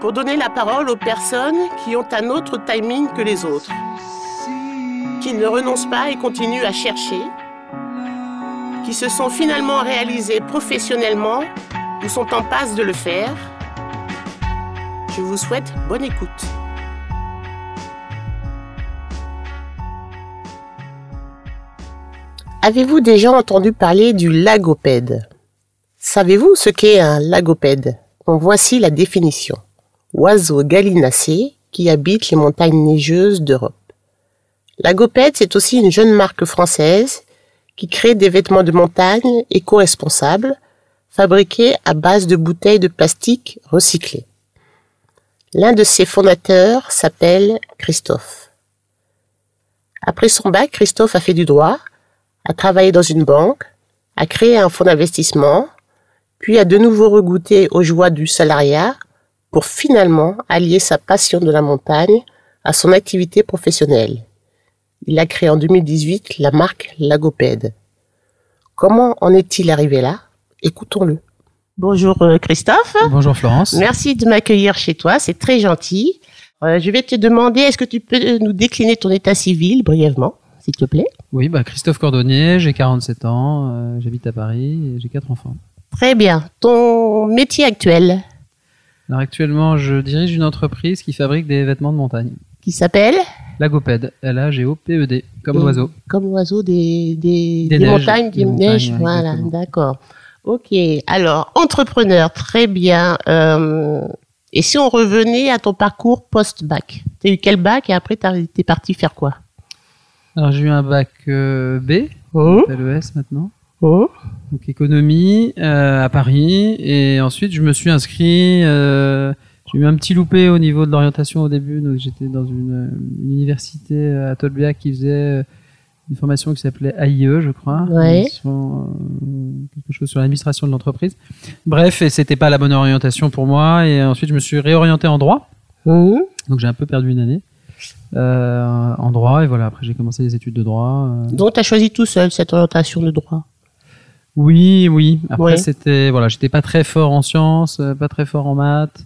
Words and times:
pour 0.00 0.12
donner 0.12 0.36
la 0.36 0.48
parole 0.48 0.88
aux 0.90 0.96
personnes 0.96 1.68
qui 1.84 1.96
ont 1.96 2.06
un 2.12 2.30
autre 2.30 2.58
timing 2.64 3.08
que 3.16 3.22
les 3.22 3.44
autres, 3.44 3.70
qui 5.20 5.32
ne 5.34 5.46
renoncent 5.46 5.90
pas 5.90 6.10
et 6.10 6.16
continuent 6.16 6.64
à 6.64 6.72
chercher, 6.72 7.20
qui 8.84 8.94
se 8.94 9.08
sont 9.08 9.28
finalement 9.28 9.80
réalisés 9.80 10.40
professionnellement 10.40 11.42
ou 12.04 12.08
sont 12.08 12.32
en 12.32 12.42
passe 12.42 12.74
de 12.74 12.82
le 12.82 12.92
faire. 12.92 13.34
Je 15.16 15.20
vous 15.20 15.36
souhaite 15.36 15.72
bonne 15.88 16.04
écoute. 16.04 16.28
Avez-vous 22.62 23.00
déjà 23.00 23.32
entendu 23.32 23.72
parler 23.72 24.12
du 24.12 24.30
lagopède? 24.30 25.28
Savez-vous 25.96 26.54
ce 26.54 26.70
qu'est 26.70 27.00
un 27.00 27.18
lagopède? 27.18 27.98
En 28.26 28.36
voici 28.36 28.78
la 28.78 28.90
définition. 28.90 29.56
Oiseau 30.14 30.62
gallinacé 30.62 31.54
qui 31.70 31.90
habite 31.90 32.30
les 32.30 32.36
montagnes 32.36 32.84
neigeuses 32.84 33.42
d'Europe. 33.42 33.74
Lagopède, 34.78 35.36
c'est 35.36 35.54
aussi 35.54 35.78
une 35.78 35.90
jeune 35.90 36.12
marque 36.12 36.44
française 36.44 37.22
qui 37.76 37.88
crée 37.88 38.14
des 38.14 38.30
vêtements 38.30 38.62
de 38.62 38.72
montagne 38.72 39.44
éco-responsables 39.50 40.56
fabriqués 41.10 41.74
à 41.84 41.94
base 41.94 42.26
de 42.26 42.36
bouteilles 42.36 42.78
de 42.78 42.88
plastique 42.88 43.60
recyclées. 43.64 44.24
L'un 45.52 45.72
de 45.72 45.84
ses 45.84 46.06
fondateurs 46.06 46.90
s'appelle 46.90 47.58
Christophe. 47.76 48.50
Après 50.02 50.28
son 50.28 50.48
bac, 50.48 50.70
Christophe 50.70 51.16
a 51.16 51.20
fait 51.20 51.34
du 51.34 51.44
droit, 51.44 51.78
a 52.44 52.54
travaillé 52.54 52.92
dans 52.92 53.02
une 53.02 53.24
banque, 53.24 53.64
a 54.16 54.26
créé 54.26 54.56
un 54.56 54.68
fonds 54.68 54.84
d'investissement, 54.84 55.68
puis 56.38 56.58
a 56.58 56.64
de 56.64 56.78
nouveau 56.78 57.10
regoûté 57.10 57.68
aux 57.72 57.82
joies 57.82 58.10
du 58.10 58.26
salariat 58.26 58.96
pour 59.50 59.64
finalement 59.64 60.36
allier 60.48 60.78
sa 60.78 60.98
passion 60.98 61.40
de 61.40 61.50
la 61.50 61.62
montagne 61.62 62.22
à 62.64 62.72
son 62.72 62.92
activité 62.92 63.42
professionnelle. 63.42 64.24
Il 65.06 65.18
a 65.18 65.26
créé 65.26 65.48
en 65.48 65.56
2018 65.56 66.38
la 66.38 66.50
marque 66.50 66.94
Lagopède. 66.98 67.72
Comment 68.74 69.16
en 69.20 69.32
est-il 69.32 69.70
arrivé 69.70 70.00
là? 70.00 70.20
Écoutons-le. 70.62 71.20
Bonjour 71.78 72.20
euh, 72.22 72.38
Christophe. 72.38 72.96
Bonjour 73.10 73.36
Florence. 73.36 73.72
Merci 73.74 74.16
de 74.16 74.26
m'accueillir 74.26 74.74
chez 74.74 74.94
toi, 74.94 75.18
c'est 75.18 75.38
très 75.38 75.60
gentil. 75.60 76.20
Euh, 76.64 76.80
je 76.80 76.90
vais 76.90 77.02
te 77.02 77.14
demander, 77.14 77.60
est-ce 77.60 77.78
que 77.78 77.84
tu 77.84 78.00
peux 78.00 78.38
nous 78.38 78.52
décliner 78.52 78.96
ton 78.96 79.10
état 79.10 79.34
civil 79.34 79.84
brièvement, 79.84 80.34
s'il 80.58 80.74
te 80.74 80.84
plaît? 80.84 81.06
Oui, 81.32 81.48
bah 81.48 81.62
Christophe 81.62 81.98
Cordonnier, 81.98 82.58
j'ai 82.58 82.72
47 82.72 83.24
ans, 83.24 83.70
euh, 83.70 84.00
j'habite 84.00 84.26
à 84.26 84.32
Paris 84.32 84.96
et 84.96 85.00
j'ai 85.00 85.08
quatre 85.08 85.30
enfants. 85.30 85.54
Très 85.92 86.16
bien. 86.16 86.44
Ton 86.60 87.26
métier 87.26 87.64
actuel? 87.64 88.22
Alors 89.08 89.20
actuellement, 89.20 89.76
je 89.78 90.00
dirige 90.00 90.34
une 90.34 90.42
entreprise 90.44 91.02
qui 91.02 91.12
fabrique 91.12 91.46
des 91.46 91.64
vêtements 91.64 91.92
de 91.92 91.96
montagne. 91.96 92.30
Qui 92.60 92.72
s'appelle 92.72 93.14
Lagopède, 93.60 94.12
L-A-G-O-P-E-D, 94.22 95.18
E 95.18 95.42
comme 95.44 95.56
Et- 95.56 95.60
l'oiseau. 95.60 95.90
Comme 96.08 96.24
l'oiseau 96.24 96.62
des, 96.62 97.16
des, 97.16 97.66
Des 97.68 97.78
des 97.78 97.78
neiges, 97.78 98.00
montagnes, 98.00 98.30
des 98.30 98.38
des 98.38 98.44
montagnes, 98.44 98.68
neiges. 98.70 98.92
Voilà, 98.98 99.36
d'accord. 99.50 99.98
Ok. 100.44 100.68
Alors, 101.06 101.50
entrepreneur, 101.54 102.30
très 102.32 102.66
bien. 102.66 103.16
Euh, 103.28 104.06
et 104.52 104.62
si 104.62 104.78
on 104.78 104.88
revenait 104.88 105.50
à 105.50 105.58
ton 105.58 105.74
parcours 105.74 106.26
post-bac 106.28 107.04
T'as 107.20 107.30
eu 107.30 107.36
quel 107.38 107.56
bac 107.56 107.90
et 107.90 107.92
après 107.94 108.16
t'es 108.16 108.62
parti 108.64 108.94
faire 108.94 109.14
quoi? 109.14 109.34
Alors 110.36 110.52
j'ai 110.52 110.62
eu 110.64 110.68
un 110.70 110.82
bac 110.84 111.08
euh, 111.26 111.80
B, 111.80 112.08
Hum, 112.34 112.62
LES 112.68 113.00
maintenant, 113.16 113.50
hum. 113.82 114.06
donc 114.52 114.68
économie 114.68 115.52
euh, 115.58 116.04
à 116.04 116.08
Paris. 116.08 116.76
Et 116.78 117.20
ensuite, 117.20 117.52
je 117.52 117.62
me 117.62 117.72
suis 117.72 117.90
inscrit. 117.90 118.64
euh, 118.64 119.32
j'ai 119.72 119.78
eu 119.80 119.86
un 119.86 119.94
petit 119.96 120.14
loupé 120.14 120.48
au 120.48 120.58
niveau 120.58 120.86
de 120.86 120.90
l'orientation 120.90 121.42
au 121.42 121.48
début. 121.48 121.80
Donc 121.80 121.96
j'étais 121.98 122.26
dans 122.26 122.44
une, 122.46 122.72
euh, 122.72 122.98
une 123.24 123.32
université 123.32 124.10
à 124.14 124.34
Tolbiac 124.36 124.78
qui 124.78 124.90
faisait 124.92 125.10
euh, 125.10 125.42
une 126.10 126.16
formation 126.16 126.54
qui 126.54 126.60
s'appelait 126.62 126.94
AIE, 126.98 127.26
je 127.42 127.50
crois, 127.50 127.82
Ouais. 127.90 128.24
sur, 128.30 128.48
euh, 128.48 128.84
quelque 129.74 129.92
chose 129.92 130.08
sur 130.08 130.20
l'administration 130.20 130.66
de 130.66 130.72
l'entreprise. 130.72 131.16
Bref, 131.66 132.00
et 132.00 132.08
c'était 132.08 132.34
pas 132.36 132.48
la 132.48 132.56
bonne 132.56 132.72
orientation 132.72 133.28
pour 133.28 133.46
moi. 133.46 133.86
Et 133.86 134.02
ensuite, 134.02 134.30
je 134.30 134.34
me 134.34 134.40
suis 134.40 134.58
réorienté 134.58 135.06
en 135.06 135.18
droit. 135.18 135.50
Hum. 135.84 136.18
Donc 136.48 136.60
j'ai 136.60 136.66
un 136.66 136.72
peu 136.72 136.86
perdu 136.86 137.10
une 137.10 137.18
année 137.18 137.42
euh, 138.16 138.94
en 138.96 139.10
droit. 139.10 139.44
Et 139.44 139.46
voilà, 139.46 139.66
après 139.66 139.84
j'ai 139.86 139.92
commencé 139.94 140.22
les 140.22 140.34
études 140.34 140.54
de 140.54 140.62
droit. 140.62 141.10
euh. 141.10 141.26
Donc, 141.30 141.52
tu 141.52 141.60
as 141.60 141.62
choisi 141.62 141.90
tout 141.90 142.06
seul 142.06 142.30
cette 142.30 142.54
orientation 142.54 143.02
de 143.02 143.10
droit? 143.10 143.44
Oui, 144.38 144.88
oui. 144.88 145.18
Après, 145.30 145.56
c'était 145.56 146.10
voilà, 146.10 146.28
j'étais 146.28 146.48
pas 146.48 146.62
très 146.62 146.84
fort 146.84 147.10
en 147.12 147.22
sciences, 147.22 147.80
euh, 147.80 147.94
pas 147.94 148.08
très 148.08 148.24
fort 148.24 148.46
en 148.46 148.54
maths, 148.54 149.04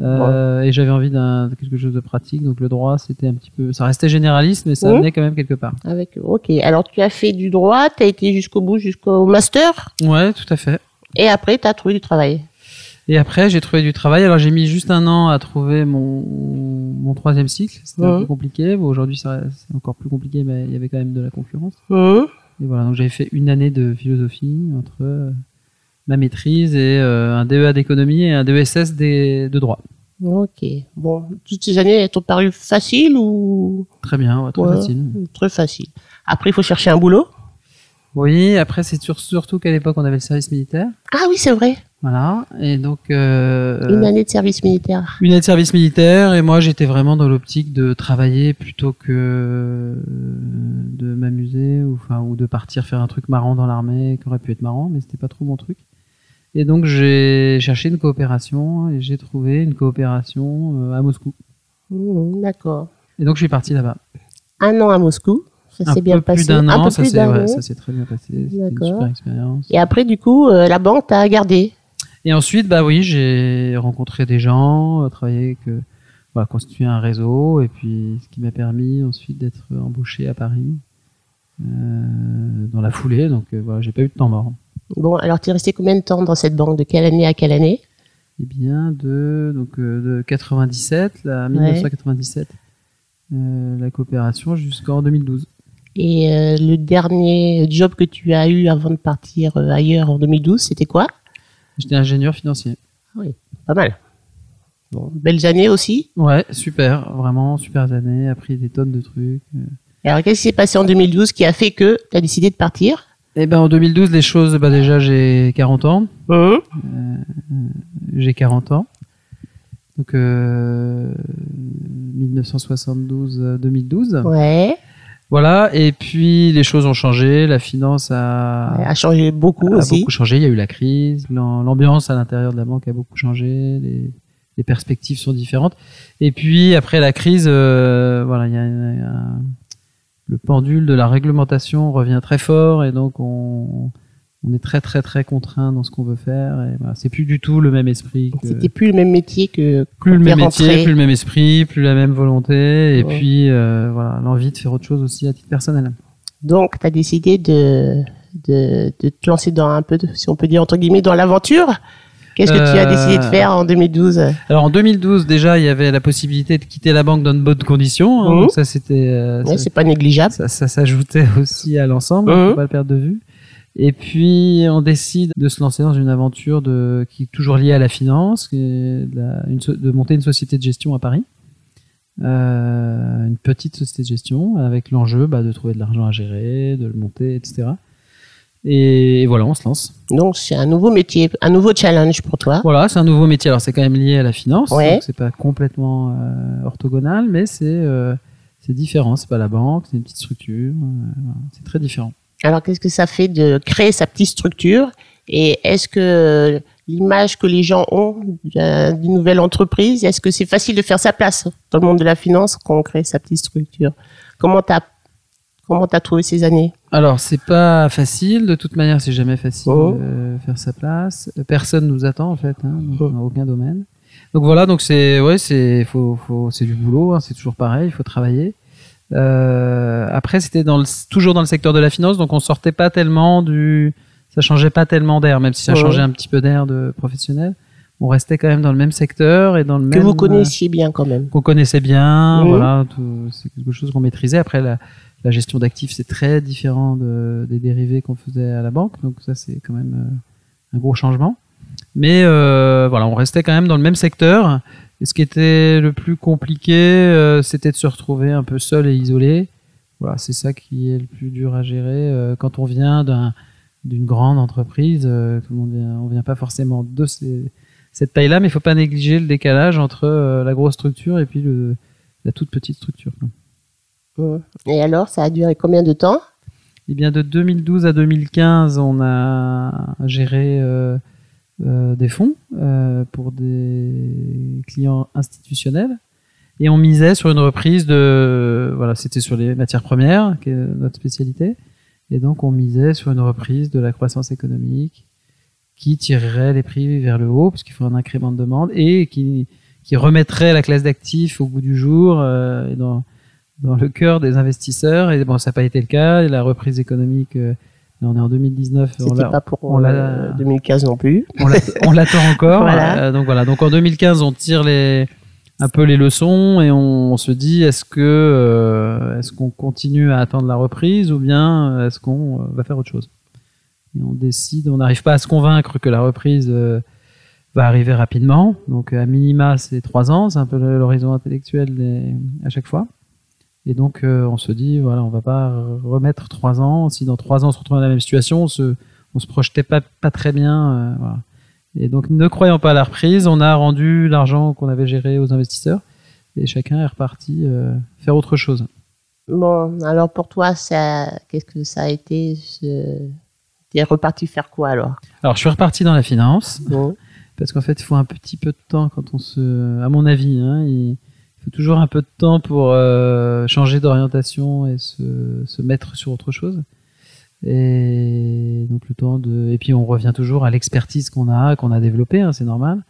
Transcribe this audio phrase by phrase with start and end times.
[0.00, 2.42] euh, et j'avais envie d'un quelque chose de pratique.
[2.42, 4.94] Donc le droit, c'était un petit peu, ça restait généraliste, mais ça Mhm.
[4.94, 5.74] amenait quand même quelque part.
[5.84, 6.18] avec...
[6.22, 6.48] Ok.
[6.62, 10.46] Alors, tu as fait du droit, tu as été jusqu'au bout, jusqu'au master, Ouais, tout
[10.48, 10.80] à fait.
[11.16, 12.40] et après, tu as trouvé du travail?
[13.08, 14.22] Et après, j'ai trouvé du travail.
[14.24, 16.22] Alors j'ai mis juste un an à trouver mon
[17.04, 17.80] mon troisième cycle.
[17.84, 18.76] C'était un peu compliqué.
[18.76, 19.28] Bon, aujourd'hui, c'est
[19.74, 21.74] encore plus compliqué, mais il y avait quand même de la concurrence.
[21.90, 22.26] Hum.
[22.62, 25.30] Et voilà, donc j'avais fait une année de philosophie entre euh,
[26.06, 29.80] ma maîtrise et euh, un DEA d'économie et un DESS des- de droit.
[30.22, 30.64] Ok.
[30.96, 33.86] Bon, toutes ces années, elles t'ont paru faciles ou?
[34.02, 34.76] Très bien, ouais, très Ouais.
[34.76, 35.04] facile.
[35.32, 35.86] très faciles
[36.26, 37.26] Après, il faut chercher un boulot?
[38.14, 41.50] Oui, après c'est sur- surtout qu'à l'époque on avait le service militaire, Ah oui, c'est
[41.52, 41.76] vrai.
[42.02, 45.18] Voilà, et donc euh, Une année de service militaire.
[45.20, 49.06] une année de service militaire et moi j'étais vraiment dans l'optique de travailler plutôt que
[49.12, 54.28] euh, de m'amuser ou enfin ou de partir faire un truc marrant dans l'armée qui
[54.28, 55.78] aurait pu être marrant, mais c'était pas trop mon truc.
[56.54, 61.34] Et donc j'ai cherché une coopération et j'ai trouvé une coopération euh, à Moscou.
[61.90, 62.88] Mmh, D'accord.
[63.20, 63.96] Et donc je suis parti là-bas.
[64.60, 65.44] Un an à Moscou.
[65.70, 66.44] Ça s'est bien passé.
[66.44, 67.46] plus d'un un an, peu ça plus s'est d'un ouais, an.
[67.46, 68.24] ça s'est très bien passé.
[68.50, 68.88] C'était une D'accord.
[68.88, 69.66] super expérience.
[69.70, 71.72] Et après, du coup, euh, la banque t'a gardé.
[72.24, 75.56] Et ensuite, bah oui, j'ai rencontré des gens, euh, travaillé
[76.48, 80.74] constitué un réseau, et puis ce qui m'a permis ensuite d'être embauché à Paris
[81.60, 83.28] euh, dans la foulée.
[83.28, 84.52] Donc euh, voilà, j'ai pas eu de temps mort.
[84.96, 86.78] Bon, alors tu es resté combien de temps dans cette banque?
[86.78, 87.80] De quelle année à quelle année?
[88.40, 92.48] Eh bien de donc euh, de 97, la 1997,
[93.32, 95.46] euh, la coopération jusqu'en 2012.
[95.94, 100.60] Et euh, le dernier job que tu as eu avant de partir ailleurs en 2012,
[100.60, 101.06] c'était quoi?
[101.78, 102.76] J'étais ingénieur financier.
[103.16, 103.34] Oui,
[103.66, 103.96] pas mal.
[104.92, 106.10] Bon, belles années aussi.
[106.16, 109.42] Ouais, super, vraiment super années, appris des tonnes de trucs.
[109.56, 109.60] euh.
[110.04, 112.50] Et alors, qu'est-ce qui s'est passé en 2012 qui a fait que tu as décidé
[112.50, 113.06] de partir?
[113.36, 116.60] Eh ben en 2012, les choses, bah déjà j'ai 40 ans, Hum,
[118.16, 118.86] j'ai 40 ans.
[119.96, 121.14] Donc euh,
[122.18, 124.22] 1972-2012.
[124.26, 124.76] Ouais,
[125.32, 130.00] Voilà, et puis les choses ont changé, la finance a, a changé beaucoup a aussi.
[130.00, 132.86] beaucoup changé, il y a eu la crise, l'am- l'ambiance à l'intérieur de la banque
[132.86, 133.46] a beaucoup changé,
[133.80, 134.10] les,
[134.58, 135.74] les perspectives sont différentes.
[136.20, 139.38] Et puis après la crise, euh, voilà, il y a, il y a-
[140.26, 143.90] le pendule de la réglementation revient très fort et donc on,
[144.44, 146.54] on est très très très contraint dans ce qu'on veut faire.
[146.62, 148.32] Et voilà, c'est plus du tout le même esprit.
[148.42, 150.82] Que, C'était plus le même métier que plus le même métier, rentré.
[150.84, 153.16] plus le même esprit, plus la même volonté, et Ouais.
[153.18, 155.92] puis euh, voilà l'envie de faire autre chose aussi à titre personnel.
[156.42, 158.02] Donc, tu as décidé de,
[158.48, 161.14] de, de te lancer dans un peu, de, si on peut dire entre guillemets, dans
[161.14, 161.80] l'aventure.
[162.34, 164.18] Qu'est-ce que tu as Euh, décidé de faire en 2012
[164.48, 167.38] Alors en 2012 déjà, il y avait la possibilité de quitter la banque dans de
[167.40, 168.22] bonnes conditions.
[168.24, 168.40] hein, Mhm.
[168.40, 170.32] donc ça c'était euh, Ouais, C'est pas négligeable.
[170.32, 172.48] ça, ça s'ajoutait aussi à l'ensemble, Mhm.
[172.48, 173.20] faut pas le perdre de vue.
[173.76, 177.72] Et puis on décide de se lancer dans une aventure de qui est toujours liée
[177.72, 181.24] à la finance, de, la- une so- de monter une société de gestion à Paris.
[182.22, 186.76] Euh, une petite société de gestion avec l'enjeu bah, de trouver de l'argent à gérer,
[186.76, 187.68] de le monter, etc.
[188.64, 189.94] Et voilà, on se lance.
[190.10, 192.60] Donc, c'est un nouveau métier, un nouveau challenge pour toi.
[192.62, 193.48] Voilà, c'est un nouveau métier.
[193.48, 194.92] Alors c'est quand même lié à la finance, Ouais.
[194.94, 198.14] donc c'est pas complètement euh, orthogonal, mais c'est euh,
[198.60, 199.16] c'est différent.
[199.16, 200.74] C'est pas la banque, c'est une petite structure.
[200.74, 202.12] euh, c'est très différent.
[202.42, 204.90] Alors, qu'est-ce que ça fait de créer sa petite structure
[205.28, 208.16] Et est-ce que l'image que les gens ont
[208.54, 211.98] d'un- d'une nouvelle entreprise, est-ce que c'est facile de faire sa place dans le monde
[211.98, 213.92] de la finance quand on crée sa petite structure?
[214.38, 214.80] Comment t'as
[215.68, 216.72] comment t'as trouvé ces années?
[216.90, 218.46] Alors c'est pas facile.
[218.46, 219.96] De toute manière, c'est jamais facile Oh.
[219.98, 221.30] de faire sa place.
[221.46, 223.08] Personne nous attend en fait, hein, donc, Oh.
[223.08, 223.84] dans aucun domaine.
[224.34, 227.14] Donc voilà, donc c'est ouais, c'est faut, faut c'est du boulot.
[227.14, 227.86] hein, c'est toujours pareil.
[227.86, 228.54] Il faut travailler.
[229.12, 232.72] Euh, après, c'était dans le, toujours dans le secteur de la finance, donc on sortait
[232.72, 233.94] pas tellement du,
[234.34, 235.80] ça changeait pas tellement d'air, même si ça Ouais.
[235.80, 237.54] changeait un petit peu d'air de professionnel.
[238.00, 240.68] On restait quand même dans le même secteur et dans le que même vous connaissiez
[240.68, 242.42] bien quand même qu'on connaissait bien.
[242.42, 242.48] Mhm.
[242.48, 242.84] Voilà,
[243.30, 244.38] c'est quelque chose qu'on maîtrisait.
[244.38, 244.78] Après, la,
[245.24, 248.94] la gestion d'actifs, c'est très différent de, des dérivés qu'on faisait à la banque.
[249.04, 249.94] Donc ça, c'est quand même
[250.74, 251.36] euh, un gros changement.
[251.94, 254.60] Mais euh, voilà, on restait quand même dans le même secteur.
[255.02, 258.86] Et ce qui était le plus compliqué, euh, c'était de se retrouver un peu seul
[258.86, 259.48] et isolé.
[259.98, 263.34] Voilà, c'est ça qui est le plus dur à gérer euh, quand on vient d'un-
[263.84, 265.02] d'une grande entreprise.
[265.04, 267.50] euh, tout le monde vient, on vient pas forcément de ces,
[267.90, 271.26] cette taille-là, mais il faut pas négliger le décalage entre euh, la grosse structure et
[271.26, 271.74] puis le,
[272.24, 273.10] la toute petite structure.
[274.14, 274.40] quoi.
[274.66, 276.20] Et alors, ça a duré combien de temps?
[276.88, 280.60] Eh bien, de 2012 à 2015, on a géré
[281.60, 285.98] euh, euh, des fonds euh, pour des clients institutionnels
[286.60, 290.54] et on misait sur une reprise de voilà, c'était sur les matières premières, qui est
[290.54, 291.56] notre spécialité,
[292.10, 295.06] et donc on misait sur une reprise de la croissance économique
[295.76, 299.06] qui tirerait les prix vers le haut parce qu'il faut un incrément de demande et
[299.06, 299.48] qui
[299.82, 303.04] qui remettrait la classe d'actifs au goût du jour euh, dans
[303.60, 305.12] dans le cœur des investisseurs.
[305.12, 306.22] Et bon, ça n'a pas été le cas.
[306.22, 307.36] La reprise économique,
[308.06, 308.94] on est en 2019.
[309.08, 311.26] on l'a- pas pour on l'a- euh, 2015 non plus.
[311.40, 312.62] on l'att- on l'attend encore.
[312.62, 313.04] Voilà.
[313.04, 313.44] Euh, donc voilà.
[313.44, 315.06] Donc en 2015, on tire les
[315.60, 320.10] un peu les leçons et on, on se dit est-ce que euh, est-ce qu'on continue
[320.10, 323.10] à attendre la reprise ou bien est-ce qu'on euh, va faire autre chose?
[323.96, 324.68] Et on décide.
[324.68, 326.50] On n'arrive pas à se convaincre que la reprise
[327.54, 328.54] va arriver rapidement.
[328.66, 330.30] Donc à minima, c'est trois ans.
[330.30, 332.86] C'est un peu l'horizon intellectuel des- à chaque fois.
[333.64, 335.50] Et donc euh, on se dit voilà, on va pas
[335.84, 336.88] remettre trois ans.
[336.88, 338.74] Si dans trois ans on se retrouve dans la même situation, on se
[339.14, 340.72] on se projetait pas pas très bien.
[340.72, 341.18] euh, voilà.
[341.74, 345.18] Et donc, ne croyant pas à la reprise, on a rendu l'argent qu'on avait géré
[345.18, 345.80] aux investisseurs
[346.36, 348.66] et chacun est reparti euh, faire autre chose.
[349.26, 352.98] Bon, alors pour toi, ça, qu'est-ce que ça a été ce...
[353.70, 354.96] T'es reparti faire quoi alors?
[355.22, 356.94] Alors, je suis reparti dans la finance Bon.
[357.38, 360.04] parce qu'en fait, il faut un petit peu de temps quand on se, à mon
[360.04, 360.66] avis, hein,
[361.44, 366.12] faut toujours un peu de temps pour euh, changer d'orientation et se, se mettre sur
[366.12, 366.62] autre chose.
[367.44, 371.72] Et donc le temps de, et puis on revient toujours à l'expertise qu'on a, qu'on
[371.72, 372.82] a développée, hein, c'est normal.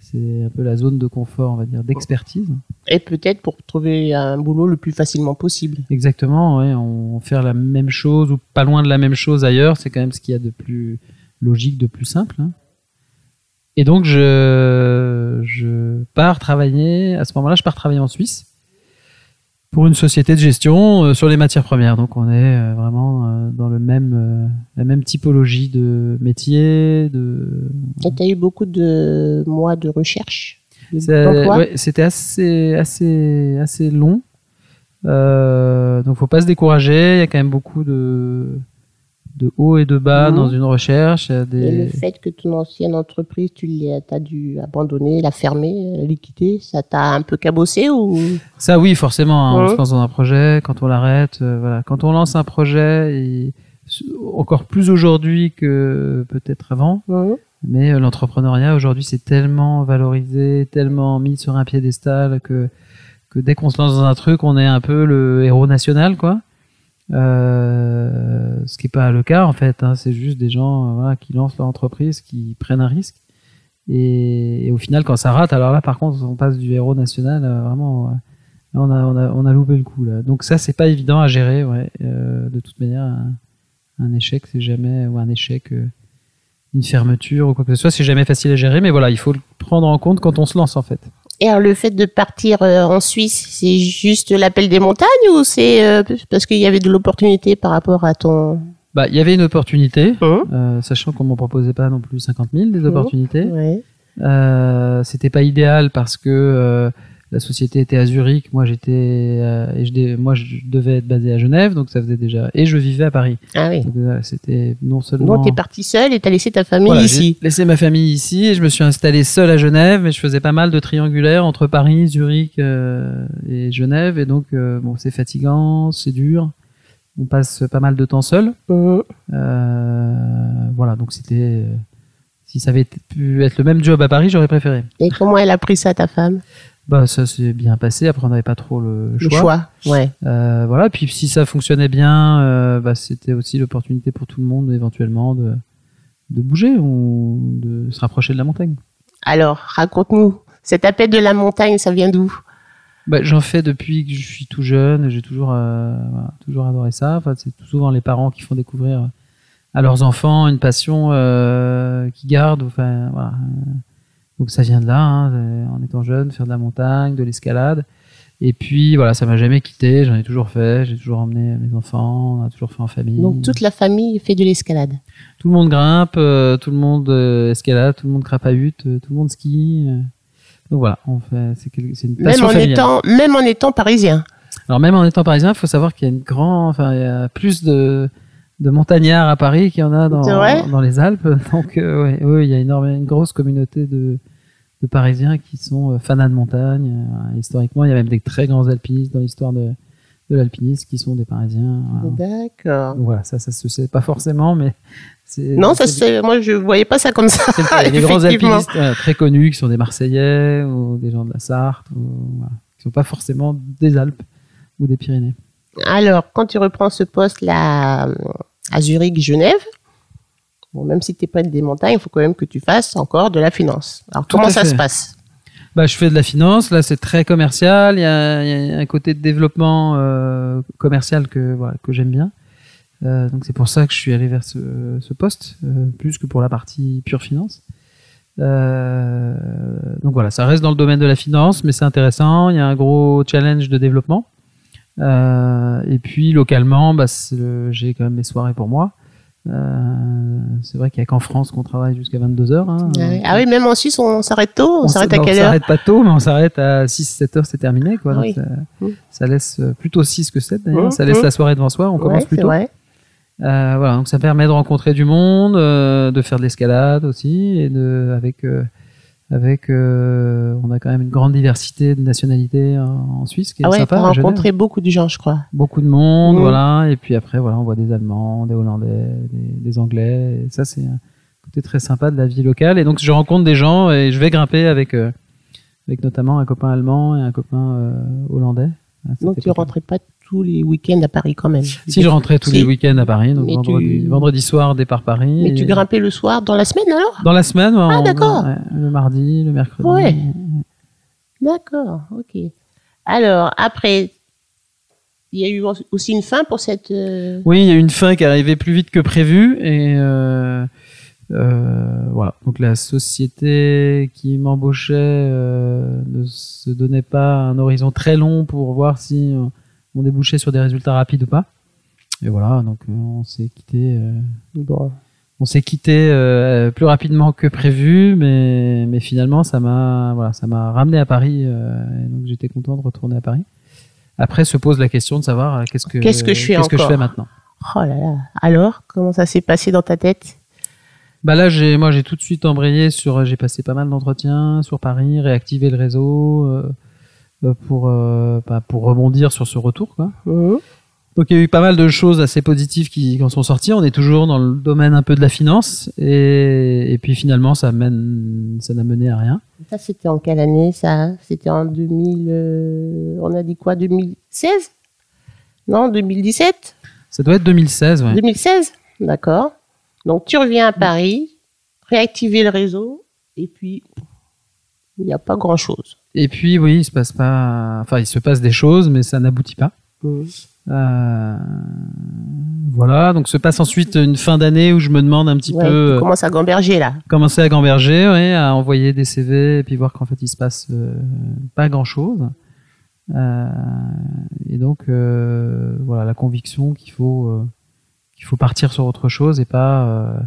[0.00, 2.48] C'est un peu la zone de confort, on va dire, d'expertise.
[2.88, 5.78] Et peut-être pour trouver un boulot le plus facilement possible.
[5.90, 9.76] Exactement, ouais, on faire la même chose ou pas loin de la même chose ailleurs,
[9.76, 10.98] c'est quand même ce qu'il y a de plus
[11.40, 12.34] logique, de plus simple.
[12.40, 12.50] hein.
[13.76, 18.46] Et donc je, je pars travailler, à ce moment-là, je pars travailler en Suisse
[19.70, 21.96] pour une société de gestion euh, sur les matières premières.
[21.96, 27.08] Donc on est euh, vraiment euh, dans le même, la même typologie de métier.
[27.08, 27.70] De...
[28.04, 30.62] Et tu as eu beaucoup de mois de recherche
[31.76, 34.22] C'était assez, assez, assez long.
[35.04, 38.60] Euh, donc faut pas se décourager, il y a quand même beaucoup de
[39.36, 40.36] de haut et de bas mhm.
[40.36, 41.30] dans une recherche.
[41.30, 41.62] Des...
[41.62, 43.68] Et le fait que ton ancienne entreprise, tu
[44.10, 48.18] as dû abandonner, la fermer, la liquider, ça t'a un peu cabossé ou?
[48.58, 49.48] Ça oui, forcément.
[49.48, 51.82] Hein, On se lance dans un projet, quand on l'arrête, euh, voilà.
[51.84, 53.52] Quand on lance un projet, et
[54.34, 57.02] encore plus aujourd'hui que peut-être avant.
[57.64, 62.68] Mais euh, l'entrepreneuriat aujourd'hui, c'est tellement valorisé, tellement mis sur un piédestal que
[63.30, 66.18] que dès qu'on se lance dans un truc, on est un peu le héros national,
[66.18, 66.40] quoi.
[67.10, 70.94] Euh, ce qui n'est pas le cas en fait, hein, c'est juste des gens euh,
[70.94, 73.16] voilà, qui lancent leur entreprise, qui prennent un risque.
[73.88, 77.44] Et, au final, quand ça rate, alors là par contre, on passe du héros national,
[77.44, 78.16] euh, vraiment,
[78.74, 80.04] on, a, on, a, on, a, loupé le coup.
[80.04, 80.22] Là.
[80.22, 81.64] Donc ça, c'est pas évident à gérer.
[81.64, 81.90] Ouais.
[82.00, 83.18] de toute manière,
[83.98, 85.74] un, échec, c'est jamais, ou un échec,
[86.72, 88.80] une fermeture ou quoi que ce soit, c'est jamais facile à gérer.
[88.80, 91.00] Mais voilà, il faut le prendre en compte quand on se lance en fait.
[91.44, 96.02] Le fait de partir euh, en Suisse, c'est juste l'appel des montagnes ou c'est euh,
[96.30, 98.60] parce qu'il y avait de l'opportunité par rapport à ton...
[98.94, 102.20] Bah, il y avait une opportunité, hein euh, sachant qu'on m'en proposait pas non plus
[102.20, 103.44] 50 000 des hein opportunités.
[103.44, 103.82] Ouais.
[105.04, 106.92] C'était pas idéal parce que
[107.32, 111.32] la société était à Zurich, moi j'étais euh, et je, moi je devais être basé
[111.32, 113.38] à Genève, donc ça faisait déjà et je vivais à Paris.
[113.54, 113.82] Ah oui.
[114.20, 115.36] C'était non seulement.
[115.36, 117.38] Donc t'es parti seul et t'as laissé ta famille ici.
[117.40, 120.40] Laissé ma famille ici et je me suis installé seul à Genève, mais je faisais
[120.40, 125.10] pas mal de triangulaires entre Paris, Zurich euh, et Genève et donc euh, bon c'est
[125.10, 126.50] fatigant, c'est dur.
[127.18, 128.52] On passe pas mal de temps seul.
[128.68, 129.06] Voilà
[130.98, 131.64] donc c'était
[132.44, 134.84] si ça avait pu être le même job à Paris, j'aurais préféré.
[135.00, 136.40] Et comment elle a pris ça, ta femme?
[136.88, 138.08] Bah ça s'est bien passé.
[138.08, 139.30] Après on n'avait pas trop le choix.
[139.30, 140.10] Le choix, ouais.
[140.24, 140.90] Euh, voilà.
[140.90, 145.34] Puis si ça fonctionnait bien, euh, bah, c'était aussi l'opportunité pour tout le monde éventuellement
[145.34, 145.54] de
[146.30, 148.74] de bouger ou de se rapprocher de la montagne.
[149.24, 152.32] Alors raconte-nous cet appel de la montagne, ça vient d'où?
[153.06, 155.08] Bah, j'en fais depuis que je suis tout jeune.
[155.08, 155.96] J'ai toujours euh,
[156.44, 157.16] toujours adoré ça.
[157.16, 159.10] Enfin, c'est souvent les parents qui font découvrir
[159.74, 161.08] à leurs enfants une passion
[162.14, 162.62] qu'ils gardent.
[162.62, 163.34] Enfin voilà
[164.42, 167.84] donc ça vient de là, hein, en étant jeune, faire de la montagne, de l'escalade.
[168.40, 171.76] Et puis voilà, ça m'a jamais quitté, j'en ai toujours fait, j'ai toujours emmené mes
[171.76, 173.20] enfants, on a toujours fait en famille.
[173.20, 174.94] Donc toute la famille fait de l'escalade.
[175.38, 178.98] Tout le monde grimpe, euh, tout le monde euh, escalade, tout le monde crapahute, euh,
[178.98, 179.86] tout le monde skie.
[180.72, 184.24] donc voilà, on fait, c'est, une passion même en étant, même en étant parisien.
[184.68, 187.00] Alors même en étant parisien, il faut savoir qu'il y a une grande, enfin il
[187.00, 188.10] y a plus de
[188.58, 190.22] de montagnards à Paris qu'il y en a dans,
[190.68, 191.28] dans les Alpes.
[191.52, 194.18] Donc oui, il y a énormément, une grosse communauté de
[194.82, 197.06] de Parisiens qui sont euh, fans de montagne.
[197.08, 199.70] Euh, historiquement, il y a même des très grands alpinistes dans l'histoire de,
[200.28, 201.82] de l'alpinisme qui sont des Parisiens.
[202.04, 202.96] D'accord.
[202.98, 204.74] Voilà, ça, ça se sait pas forcément, mais.
[205.38, 206.20] Non, ça c'est.
[206.20, 207.44] Moi, je voyais pas ça comme ça.
[207.80, 211.24] Il y a des grands alpinistes très connus qui sont des Marseillais ou des gens
[211.24, 214.22] de la Sarthe, ou, voilà, qui sont pas forcément des Alpes
[214.78, 215.34] ou des Pyrénées.
[215.86, 218.08] Alors, quand tu reprends ce poste là
[218.72, 219.64] à Zurich, Genève,
[220.72, 222.96] Bon, même si tu n'es pas des montagnes, il faut quand même que tu fasses
[222.96, 224.04] encore de la finance.
[224.10, 225.16] Alors, comment ça se passe?
[225.74, 226.70] Bah, je fais de la finance.
[226.70, 227.98] Là, c'est très commercial.
[227.98, 232.30] Il y, a, un côté de développement euh, commercial que voilà, que j'aime bien.
[233.04, 236.18] Euh, donc c'est pour ça que je suis allé vers ce, ce poste, euh, plus
[236.18, 237.62] que pour la partie pure finance.
[238.38, 242.48] Donc voilà, ça reste dans le domaine de la finance, mais c'est intéressant.
[242.48, 244.26] Il y a un gros challenge de développement.
[244.98, 247.06] Et puis localement, bah,
[247.70, 248.92] j'ai quand même mes soirées pour moi.
[249.48, 252.70] Euh, c'est vrai qu'il n'y a qu'en France qu'on travaille jusqu'à 22 heures.
[252.70, 252.90] Hein.
[253.24, 254.84] Ah oui, même en Suisse, on s'arrête tôt.
[254.84, 255.44] On, s'arrête à quelle heure?
[255.44, 257.96] On s'arrête pas tôt, mais on s'arrête à 6-7 heures, c'est terminé.
[257.98, 258.14] Quoi.
[258.14, 258.36] Donc,
[258.80, 258.86] mmh.
[259.10, 260.86] ça, laisse euh, plutôt 6 que 7 d'ailleurs.
[260.86, 261.24] Mmh, ça laisse mmh.
[261.24, 262.46] la soirée devant soi, on commence plus tôt.
[262.46, 262.70] Vrai.
[263.40, 267.58] Euh, voilà, donc ça permet de rencontrer du monde, euh, de faire de l'escalade aussi,
[267.60, 268.62] et de, avec euh,
[269.32, 273.66] avec euh, on a quand même une grande diversité de nationalités en, Suisse qui est
[273.66, 273.98] ah ouais, sympa.
[273.98, 275.44] On a rencontré beaucoup de gens, je crois.
[275.54, 276.40] Beaucoup de monde, mmh.
[276.40, 276.90] voilà.
[276.90, 280.44] Et puis après, voilà, on voit des Allemands, des Hollandais, des, Anglais.
[280.44, 280.98] Et ça, c'est un
[281.42, 282.78] côté très sympa de la vie locale.
[282.78, 285.10] Et donc, je rencontre des gens et je vais grimper avec euh,
[285.88, 288.68] avec notamment un copain allemand et un copain euh, hollandais.
[289.22, 289.98] Donc, tu rentrais pas
[290.28, 291.64] tous les week-ends à Paris quand même.
[291.86, 295.40] Si, je rentrais tous les week-ends à Paris, donc vendredi, vendredi, soir, départ Paris.
[295.42, 297.20] Mais tu grimpais le soir dans la semaine alors?
[297.24, 298.44] Dans la semaine, Ah d'accord.
[298.74, 299.88] le mardi, le mercredi.
[299.88, 300.16] Ouais.
[301.40, 302.40] D'accord, ok.
[303.04, 304.12] Alors, après,
[305.32, 306.90] il y a eu aussi une fin pour cette.
[306.90, 309.58] Euh, oui, il y a eu une fin qui est arrivée plus vite que prévu
[309.60, 309.94] et.
[309.96, 310.66] Euh,
[311.30, 312.34] Euh, voilà.
[312.44, 318.98] Donc la société qui m'embauchait ne se donnait pas un horizon très long pour voir
[318.98, 319.34] si
[319.96, 321.44] euh, on débouchait sur des résultats rapides ou pas.
[322.24, 323.96] Et voilà, donc euh, on s'est quitté.
[323.98, 324.12] euh,
[324.54, 324.92] Bon.
[325.40, 330.46] on s'est quitté euh, plus rapidement que prévu, mais, mais finalement ça m'a voilà, ça
[330.46, 333.42] m'a ramené à Paris, et donc j'étais content de retourner à Paris.
[334.18, 336.76] Après se pose la question de savoir qu'est-ce que Qu'est-ce que je fais qu'est-ce que
[336.76, 337.26] je encore fais maintenant.
[337.74, 338.16] Oh là là.
[338.40, 340.36] Alors, comment ça s'est passé dans ta tête?
[341.24, 344.62] Bah là j'ai moi j'ai tout de suite embrayé sur j'ai passé pas mal d'entretiens
[344.62, 346.70] sur Paris, réactivé le réseau euh,
[347.66, 350.10] pour euh, bah, pour rebondir sur ce retour quoi.
[350.26, 350.58] Mhm.
[351.14, 353.42] Donc il y a eu pas mal de choses assez positives qui, qui en sont
[353.42, 353.74] sorties.
[353.74, 357.54] On est toujours dans le domaine un peu de la finance et, et puis finalement
[357.54, 359.40] ça mène, ça n'a mené à rien.
[359.70, 362.26] Ça, c'était en quelle année, ça C'était en 2000...
[362.28, 363.76] euh, on a dit quoi?
[363.76, 364.50] 2016
[365.68, 366.76] Non, 2017
[367.10, 368.14] Ça doit être 2016, ouais.
[368.14, 369.52] 2016 D'accord.
[370.04, 371.38] Donc, tu reviens à Paris,
[371.88, 373.04] réactiver le réseau,
[373.36, 373.82] et puis,
[374.98, 375.98] il n'y a pas grand-chose.
[376.14, 379.18] Et puis oui, il se passe pas, enfin il se passe des choses, mais ça
[379.20, 379.72] n'aboutit pas.
[380.02, 380.26] Mhm.
[380.68, 381.36] Euh,
[382.70, 385.64] voilà, donc se passe ensuite une fin d'année où je me demande un petit Ouais,
[385.64, 386.94] peu tu euh, commences à gamberger, là.
[387.08, 390.36] commencer à gamberger, ouais, à envoyer des CV et puis voir qu'en fait il se
[390.36, 390.94] passe euh,
[391.54, 392.28] pas grand chose.
[394.48, 397.44] et donc euh, voilà la conviction qu'il faut euh,
[398.16, 399.86] qu'il faut partir sur autre chose et pas.
[399.86, 400.18] euh,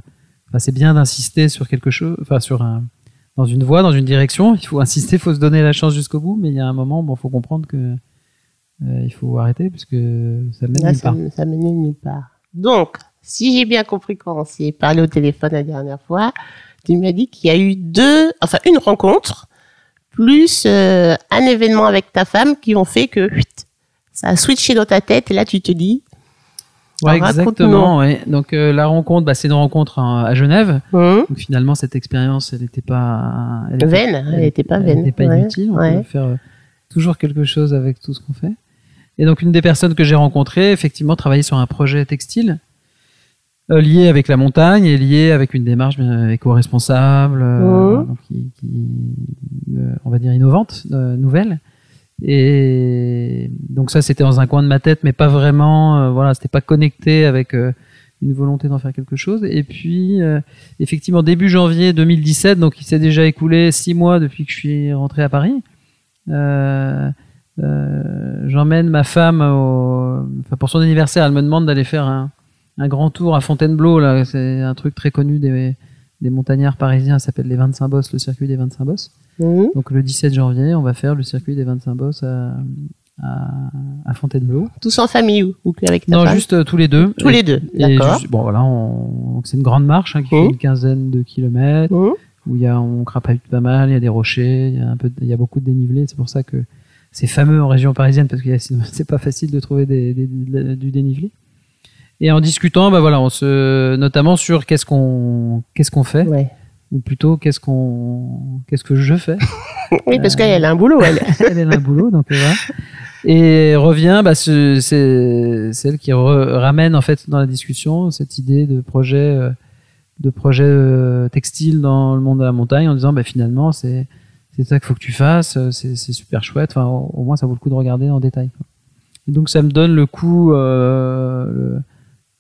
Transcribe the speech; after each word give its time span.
enfin, 0.50 0.60
c'est 0.60 0.74
bien 0.74 0.94
d'insister 0.94 1.50
sur 1.50 1.68
quelque 1.68 1.92
chose, 1.92 2.18
enfin 2.22 2.40
sur 2.40 2.62
un 2.62 2.84
dans 3.38 3.46
une 3.46 3.64
voie, 3.64 3.82
dans 3.82 3.92
une 3.92 4.06
direction. 4.06 4.56
Il 4.56 4.66
faut 4.66 4.80
insister, 4.80 5.18
il 5.18 5.20
faut 5.20 5.34
se 5.34 5.40
donner 5.40 5.62
la 5.62 5.74
chance 5.74 5.94
jusqu'au 5.94 6.20
bout, 6.20 6.38
mais 6.40 6.50
il 6.50 6.56
y 6.56 6.60
a 6.60 6.66
un 6.66 6.74
moment, 6.74 7.04
bon, 7.04 7.16
faut 7.16 7.30
comprendre 7.30 7.68
que 7.68 7.96
euh, 8.84 9.02
il 9.04 9.12
faut 9.14 9.38
arrêter 9.40 9.70
parce 9.70 9.86
que 9.86 10.48
ça 10.54 10.68
mène 10.68 10.82
Là, 10.84 10.92
nulle 10.92 10.98
ça, 11.00 11.12
part. 11.12 11.16
ça 11.36 11.46
menait 11.46 11.72
nulle 11.72 11.96
part. 11.96 12.24
Donc, 12.54 12.98
si 13.22 13.58
j'ai 13.58 13.66
bien 13.66 13.84
compris 13.84 14.18
quand 14.18 14.40
on 14.40 14.46
s'est 14.46 14.72
parlé 14.72 15.02
au 15.02 15.08
téléphone 15.08 15.52
la 15.52 15.64
dernière 15.64 16.02
fois, 16.02 16.34
tu 16.86 16.96
m'as 16.98 17.12
dit 17.12 17.28
qu'il 17.28 17.50
y 17.50 17.54
a 17.54 17.58
eu 17.58 17.76
deux, 17.76 18.32
enfin 18.42 18.60
une 18.66 18.78
rencontre, 18.78 19.48
plus 20.12 20.64
euh, 20.66 21.16
un 21.32 21.42
événement 21.42 21.86
avec 21.86 22.14
ta 22.14 22.24
femme 22.24 22.56
qui 22.56 22.76
ont 22.76 22.86
fait 22.86 23.08
que 23.08 23.30
ça 24.14 24.30
a 24.30 24.36
switché 24.38 24.74
dans 24.74 24.86
ta 24.86 25.02
tête 25.02 25.30
et 25.30 25.34
là 25.34 25.44
tu 25.44 25.60
te 25.60 25.74
dis, 25.74 26.04
Ouais, 27.04 27.12
Alors, 27.14 27.28
exactement. 27.30 27.98
Ouais. 27.98 28.22
Donc 28.26 28.54
euh, 28.54 28.72
la 28.72 28.86
rencontre, 28.88 29.26
bah, 29.26 29.34
c'est 29.34 29.48
une 29.50 29.54
rencontre 29.54 30.00
hein, 30.00 30.24
à 30.24 30.34
Genève. 30.34 30.80
hum, 30.94 31.26
Donc 31.28 31.38
finalement, 31.38 31.76
cette 31.76 31.96
expérience, 31.96 32.54
elle 32.54 32.62
n'était 32.62 32.82
pas 32.82 33.64
elle 33.70 33.76
était- 33.76 33.86
vaine, 33.86 34.26
elle 34.34 34.40
n'était 34.42 34.64
pas 34.64 34.76
elle 34.78 34.84
vaine. 34.86 34.98
n'était 35.00 35.12
pas 35.12 35.26
Ouais, 35.26 35.40
inutile. 35.42 35.72
On 35.72 35.76
ouais. 35.76 35.98
peut 35.98 36.04
faire 36.04 36.24
euh, 36.24 36.36
toujours 36.90 37.18
quelque 37.18 37.44
chose 37.44 37.74
avec 37.74 38.00
tout 38.00 38.14
ce 38.14 38.20
qu'on 38.22 38.34
fait. 38.34 38.54
Et 39.18 39.26
donc 39.26 39.42
une 39.42 39.52
des 39.52 39.62
personnes 39.62 39.94
que 39.96 40.04
j'ai 40.04 40.16
rencontrées, 40.16 40.72
effectivement, 40.72 41.16
travaillait 41.16 41.44
sur 41.44 41.58
un 41.58 41.68
projet 41.68 42.06
textile 42.06 42.60
euh, 43.72 43.82
lié 43.82 44.08
avec 44.08 44.28
la 44.28 44.38
montagne 44.38 44.86
et 44.86 44.98
lié 44.98 45.32
avec 45.32 45.54
une 45.54 45.64
démarche 45.66 45.98
éco-responsable, 46.30 47.40
donc 48.08 48.18
qui, 48.28 48.52
qui, 48.60 48.88
euh, 49.76 49.96
on 50.06 50.10
va 50.10 50.20
dire 50.20 50.34
innovante, 50.34 50.84
euh, 50.92 51.18
nouvelle. 51.18 51.60
Et 52.22 53.52
donc 53.70 53.92
ça, 53.92 54.02
c'était 54.02 54.24
dans 54.24 54.40
un 54.40 54.48
coin 54.48 54.64
de 54.64 54.68
ma 54.68 54.80
tête, 54.80 55.00
mais 55.04 55.14
pas 55.14 55.28
vraiment. 55.28 56.00
euh, 56.02 56.12
voilà, 56.12 56.34
c'était 56.34 56.48
pas 56.48 56.62
connecté 56.62 57.26
avec 57.26 57.54
euh, 57.54 57.74
une 58.22 58.34
volonté 58.34 58.68
d'en 58.70 58.80
faire 58.80 58.94
quelque 58.94 59.16
chose. 59.16 59.44
Et 59.44 59.64
puis, 59.64 60.22
euh, 60.22 60.40
effectivement, 60.80 61.24
début 61.24 61.50
janvier 61.50 61.94
2017, 61.94 62.60
donc 62.60 62.80
il 62.80 62.86
s'est 62.86 63.00
déjà 63.00 63.26
écoulé 63.26 63.72
six 63.72 63.94
mois 63.94 64.20
depuis 64.20 64.46
que 64.46 64.52
je 64.52 64.58
suis 64.58 64.94
rentré 64.94 65.24
à 65.24 65.30
Paris. 65.30 65.62
J'emmène 68.48 68.90
ma 68.90 69.04
femme 69.04 69.42
au, 69.42 70.26
enfin, 70.42 70.56
pour 70.58 70.70
son 70.70 70.80
anniversaire. 70.80 71.26
Elle 71.26 71.34
me 71.34 71.42
demande 71.42 71.66
d'aller 71.66 71.84
faire 71.84 72.06
un, 72.06 72.32
un 72.78 72.88
grand 72.88 73.10
tour 73.10 73.36
à 73.36 73.42
Fontainebleau. 73.42 74.00
Là, 74.00 74.24
c'est 74.26 74.62
un 74.62 74.74
truc 74.74 74.96
très 74.96 75.12
connu 75.12 75.40
des, 75.40 75.76
des 76.22 76.30
montagnards 76.30 76.78
parisiens. 76.78 77.20
Ça 77.20 77.28
s'appelle 77.28 77.48
les 77.48 77.56
25 77.56 77.88
bosses, 77.90 78.14
le 78.14 78.20
circuit 78.20 78.48
des 78.48 78.56
25 78.56 78.86
bosses. 78.86 79.12
Hum, 79.40 79.70
Donc 79.76 79.92
le 79.92 80.02
17 80.04 80.34
janvier, 80.34 80.76
on 80.76 80.82
va 80.82 80.94
faire 80.94 81.16
le 81.16 81.24
circuit 81.24 81.56
des 81.56 81.64
25 81.64 81.94
bosses 81.96 82.24
à, 82.24 82.56
à, 83.22 83.48
à 84.06 84.14
Fontainebleau. 84.14 84.68
Tous 84.82 84.98
en 85.00 85.08
famille 85.08 85.44
ou, 85.44 85.56
ou 85.66 85.74
avec 85.88 86.06
ta 86.06 86.16
Non, 86.16 86.24
femme 86.26 86.36
juste 86.36 86.54
euh, 86.54 86.64
tous 86.64 86.78
les 86.78 86.88
deux. 86.88 87.14
Tous 87.18 87.30
les 87.30 87.44
deux, 87.44 87.62
d'accord. 87.74 88.22
bon, 88.30 88.42
voilà, 88.44 88.64
on- 88.64 89.42
c'est 89.44 89.58
une 89.58 89.64
grande 89.64 89.86
marche 89.86 90.16
hein, 90.16 90.24
qui 90.24 90.30
fait 90.30 90.42
Mhm. 90.42 90.50
une 90.52 90.58
quinzaine 90.58 91.10
de 91.12 91.22
kilomètres 91.22 91.94
Hum, 91.94 92.14
où 92.48 92.56
il 92.56 92.62
y 92.62 92.68
a, 92.68 92.80
on 92.80 93.04
crapahute 93.04 93.42
pas 93.50 93.60
mal, 93.62 93.90
il 93.90 93.94
y 93.94 93.96
a 93.96 94.00
des 94.00 94.08
rochers, 94.10 94.70
il 94.70 94.76
y 94.78 94.82
a 94.82 94.90
un 94.90 94.98
peu, 94.98 95.10
de- 95.10 95.16
il 95.22 95.28
y 95.28 95.34
a 95.34 95.38
beaucoup 95.38 95.60
de 95.60 95.66
dénivelé. 95.66 96.06
C'est 96.08 96.16
pour 96.18 96.30
ça 96.30 96.44
que 96.44 96.64
c'est 97.12 97.28
fameux 97.28 97.62
en 97.64 97.68
région 97.68 97.94
parisienne 97.94 98.28
parce 98.28 98.42
que 98.42 98.58
sinon, 98.58 98.80
c'est 98.92 99.08
pas 99.08 99.18
facile 99.18 99.52
de 99.52 99.60
trouver 99.60 99.86
des, 99.86 100.14
des- 100.14 100.28
de- 100.28 100.76
du 100.76 100.92
dénivelé. 100.92 101.32
Et 102.22 102.32
en 102.32 102.40
discutant, 102.40 102.92
bah 102.92 103.02
voilà, 103.02 103.20
on 103.20 103.30
se, 103.30 103.98
notamment 103.98 104.38
sur 104.38 104.66
qu'est-ce 104.66 104.86
qu'on, 104.86 105.64
qu'est-ce 105.74 105.92
qu'on 105.92 106.04
fait, 106.06 106.26
ouais. 106.28 106.50
Ou 106.92 107.00
plutôt 107.00 107.38
qu'est-ce 107.38 107.60
qu'on, 107.60 108.62
qu'est-ce 108.68 108.84
que 108.84 108.96
je 108.96 109.16
fais. 109.16 109.38
Oui, 110.08 110.18
parce 110.20 110.36
qu'elle 110.36 110.66
a 110.66 110.72
un 110.72 110.76
boulot, 110.76 111.00
elle. 111.04 111.20
elle 111.48 111.60
est 111.60 111.76
un 111.76 111.80
boulot, 111.80 112.10
donc 112.10 112.26
voilà. 112.30 112.54
Et 113.24 113.76
revient, 113.76 114.22
bah, 114.24 114.34
ce- 114.34 114.80
c'est 114.82 115.74
celle 115.74 116.00
qui 116.00 116.12
ramène 116.12 116.96
en 116.96 117.02
fait 117.02 117.30
dans 117.30 117.38
la 117.38 117.46
discussion 117.46 118.10
cette 118.10 118.40
idée 118.40 118.66
de 118.66 118.82
projet, 118.82 119.18
euh, 119.18 119.52
de 120.20 120.30
projet 120.32 120.64
euh, 120.66 121.30
textile 121.30 121.82
dans 121.82 122.16
le 122.16 122.22
monde 122.22 122.40
de 122.40 122.44
la 122.46 122.52
montagne, 122.52 122.90
en 122.90 122.96
disant 122.96 123.14
bah, 123.14 123.24
finalement 123.24 123.72
c'est 123.72 124.08
c'est 124.56 124.64
ça 124.64 124.80
qu'il 124.80 124.88
faut 124.88 124.94
que 124.96 125.00
tu 125.00 125.12
fasses, 125.12 125.56
euh, 125.58 125.70
c'est 125.70 125.96
c'est 125.96 126.14
super 126.14 126.44
chouette. 126.44 126.72
Enfin, 126.76 126.86
au, 126.88 127.12
au 127.14 127.24
moins 127.24 127.36
ça 127.36 127.46
vaut 127.46 127.54
le 127.54 127.60
coup 127.60 127.70
de 127.70 127.76
regarder 127.76 128.10
en 128.10 128.20
détail. 128.20 128.50
quoi. 128.58 128.66
Et 129.28 129.32
donc 129.32 129.50
ça 129.50 129.62
me 129.62 129.70
donne 129.70 129.94
le 129.94 130.08
coup, 130.08 130.52
euh, 130.54 131.46
le, 131.46 131.82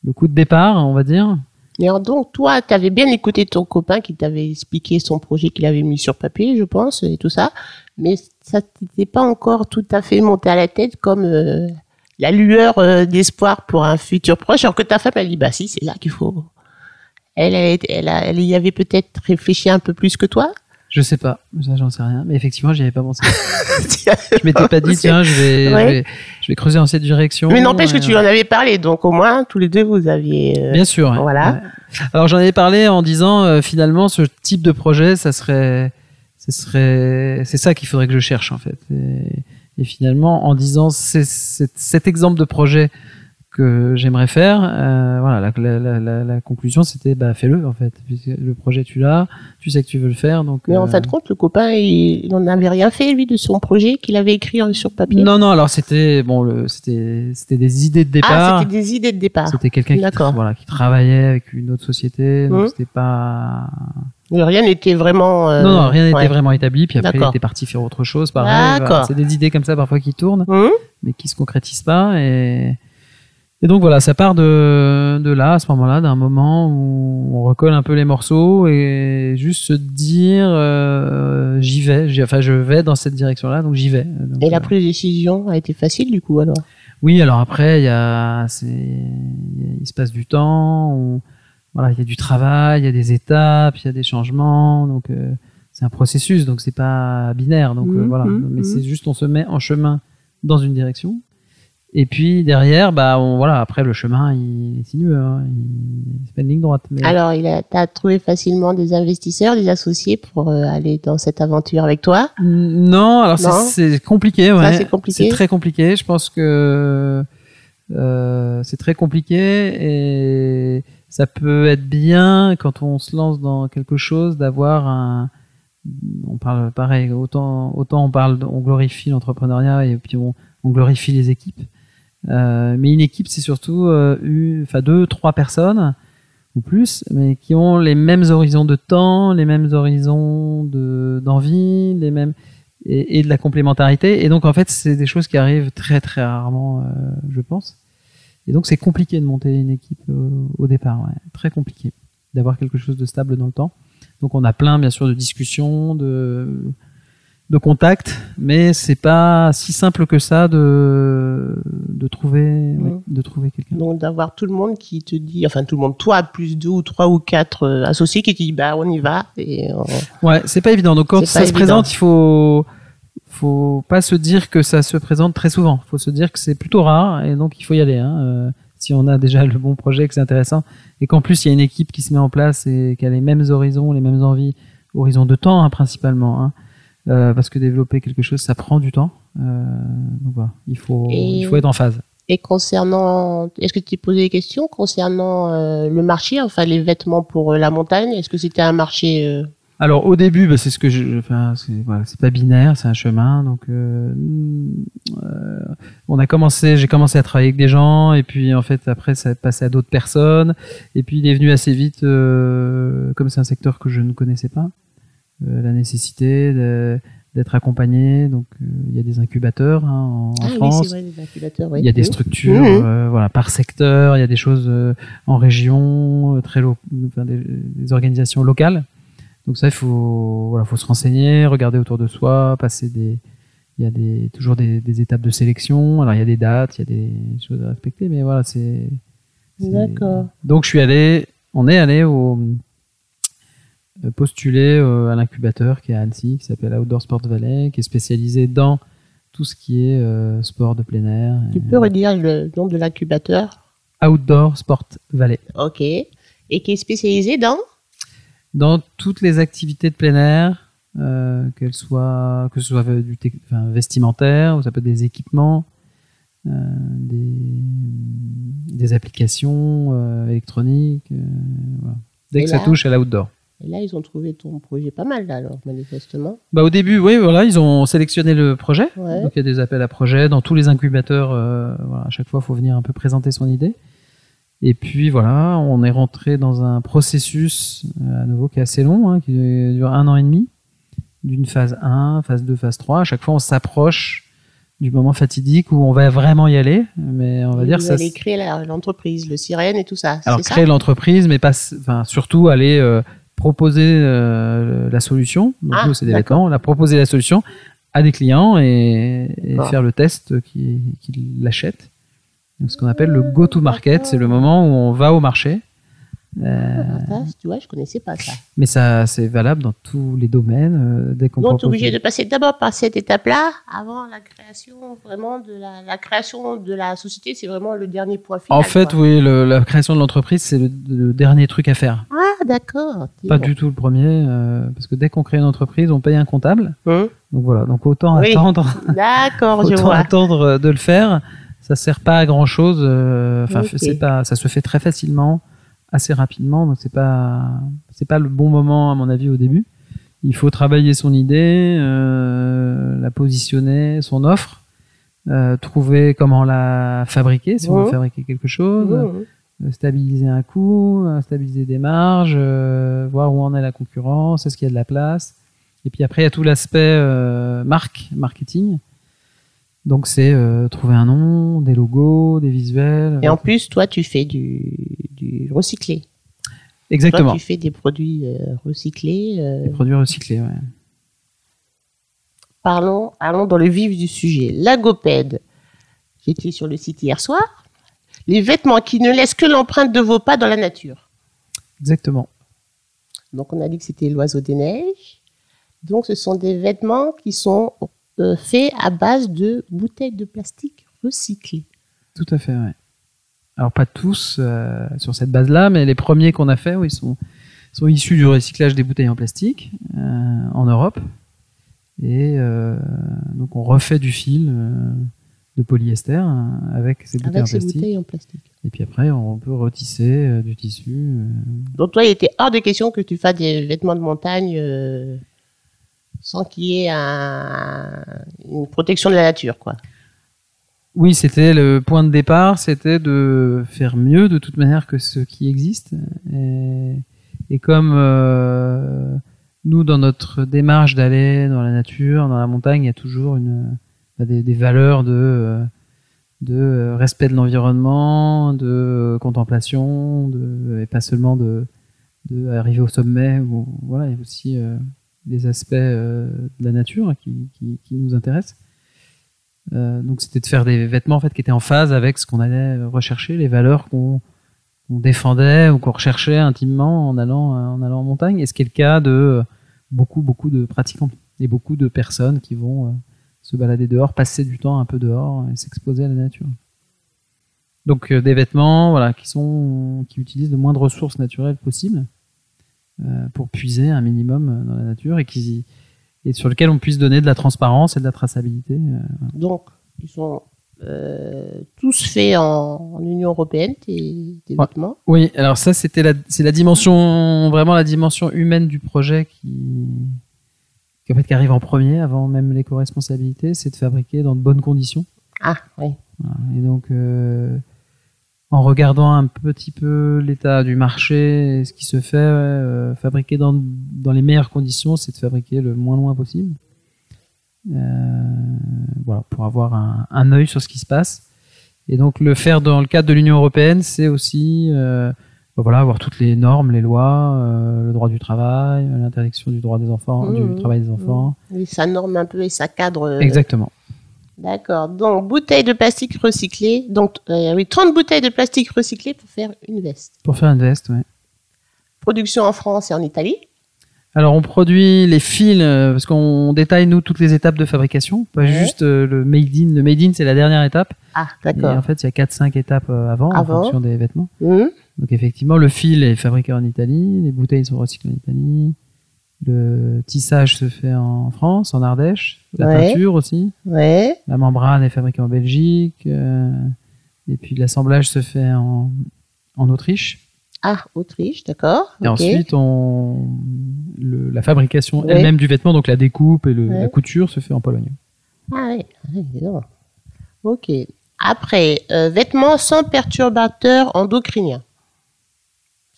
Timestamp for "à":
9.91-10.01, 10.49-10.55, 75.53-75.59, 207.19-207.23, 209.65-209.69, 237.61-237.69, 245.09-245.15, 245.95-246.01, 272.85-272.95, 279.81-279.87, 282.05-282.09, 288.23-288.25, 293.01-293.03, 307.93-308.01, 331.69-331.73, 342.17-342.25, 348.91-348.95, 398.79-398.89, 402.31-402.39, 476.05-476.07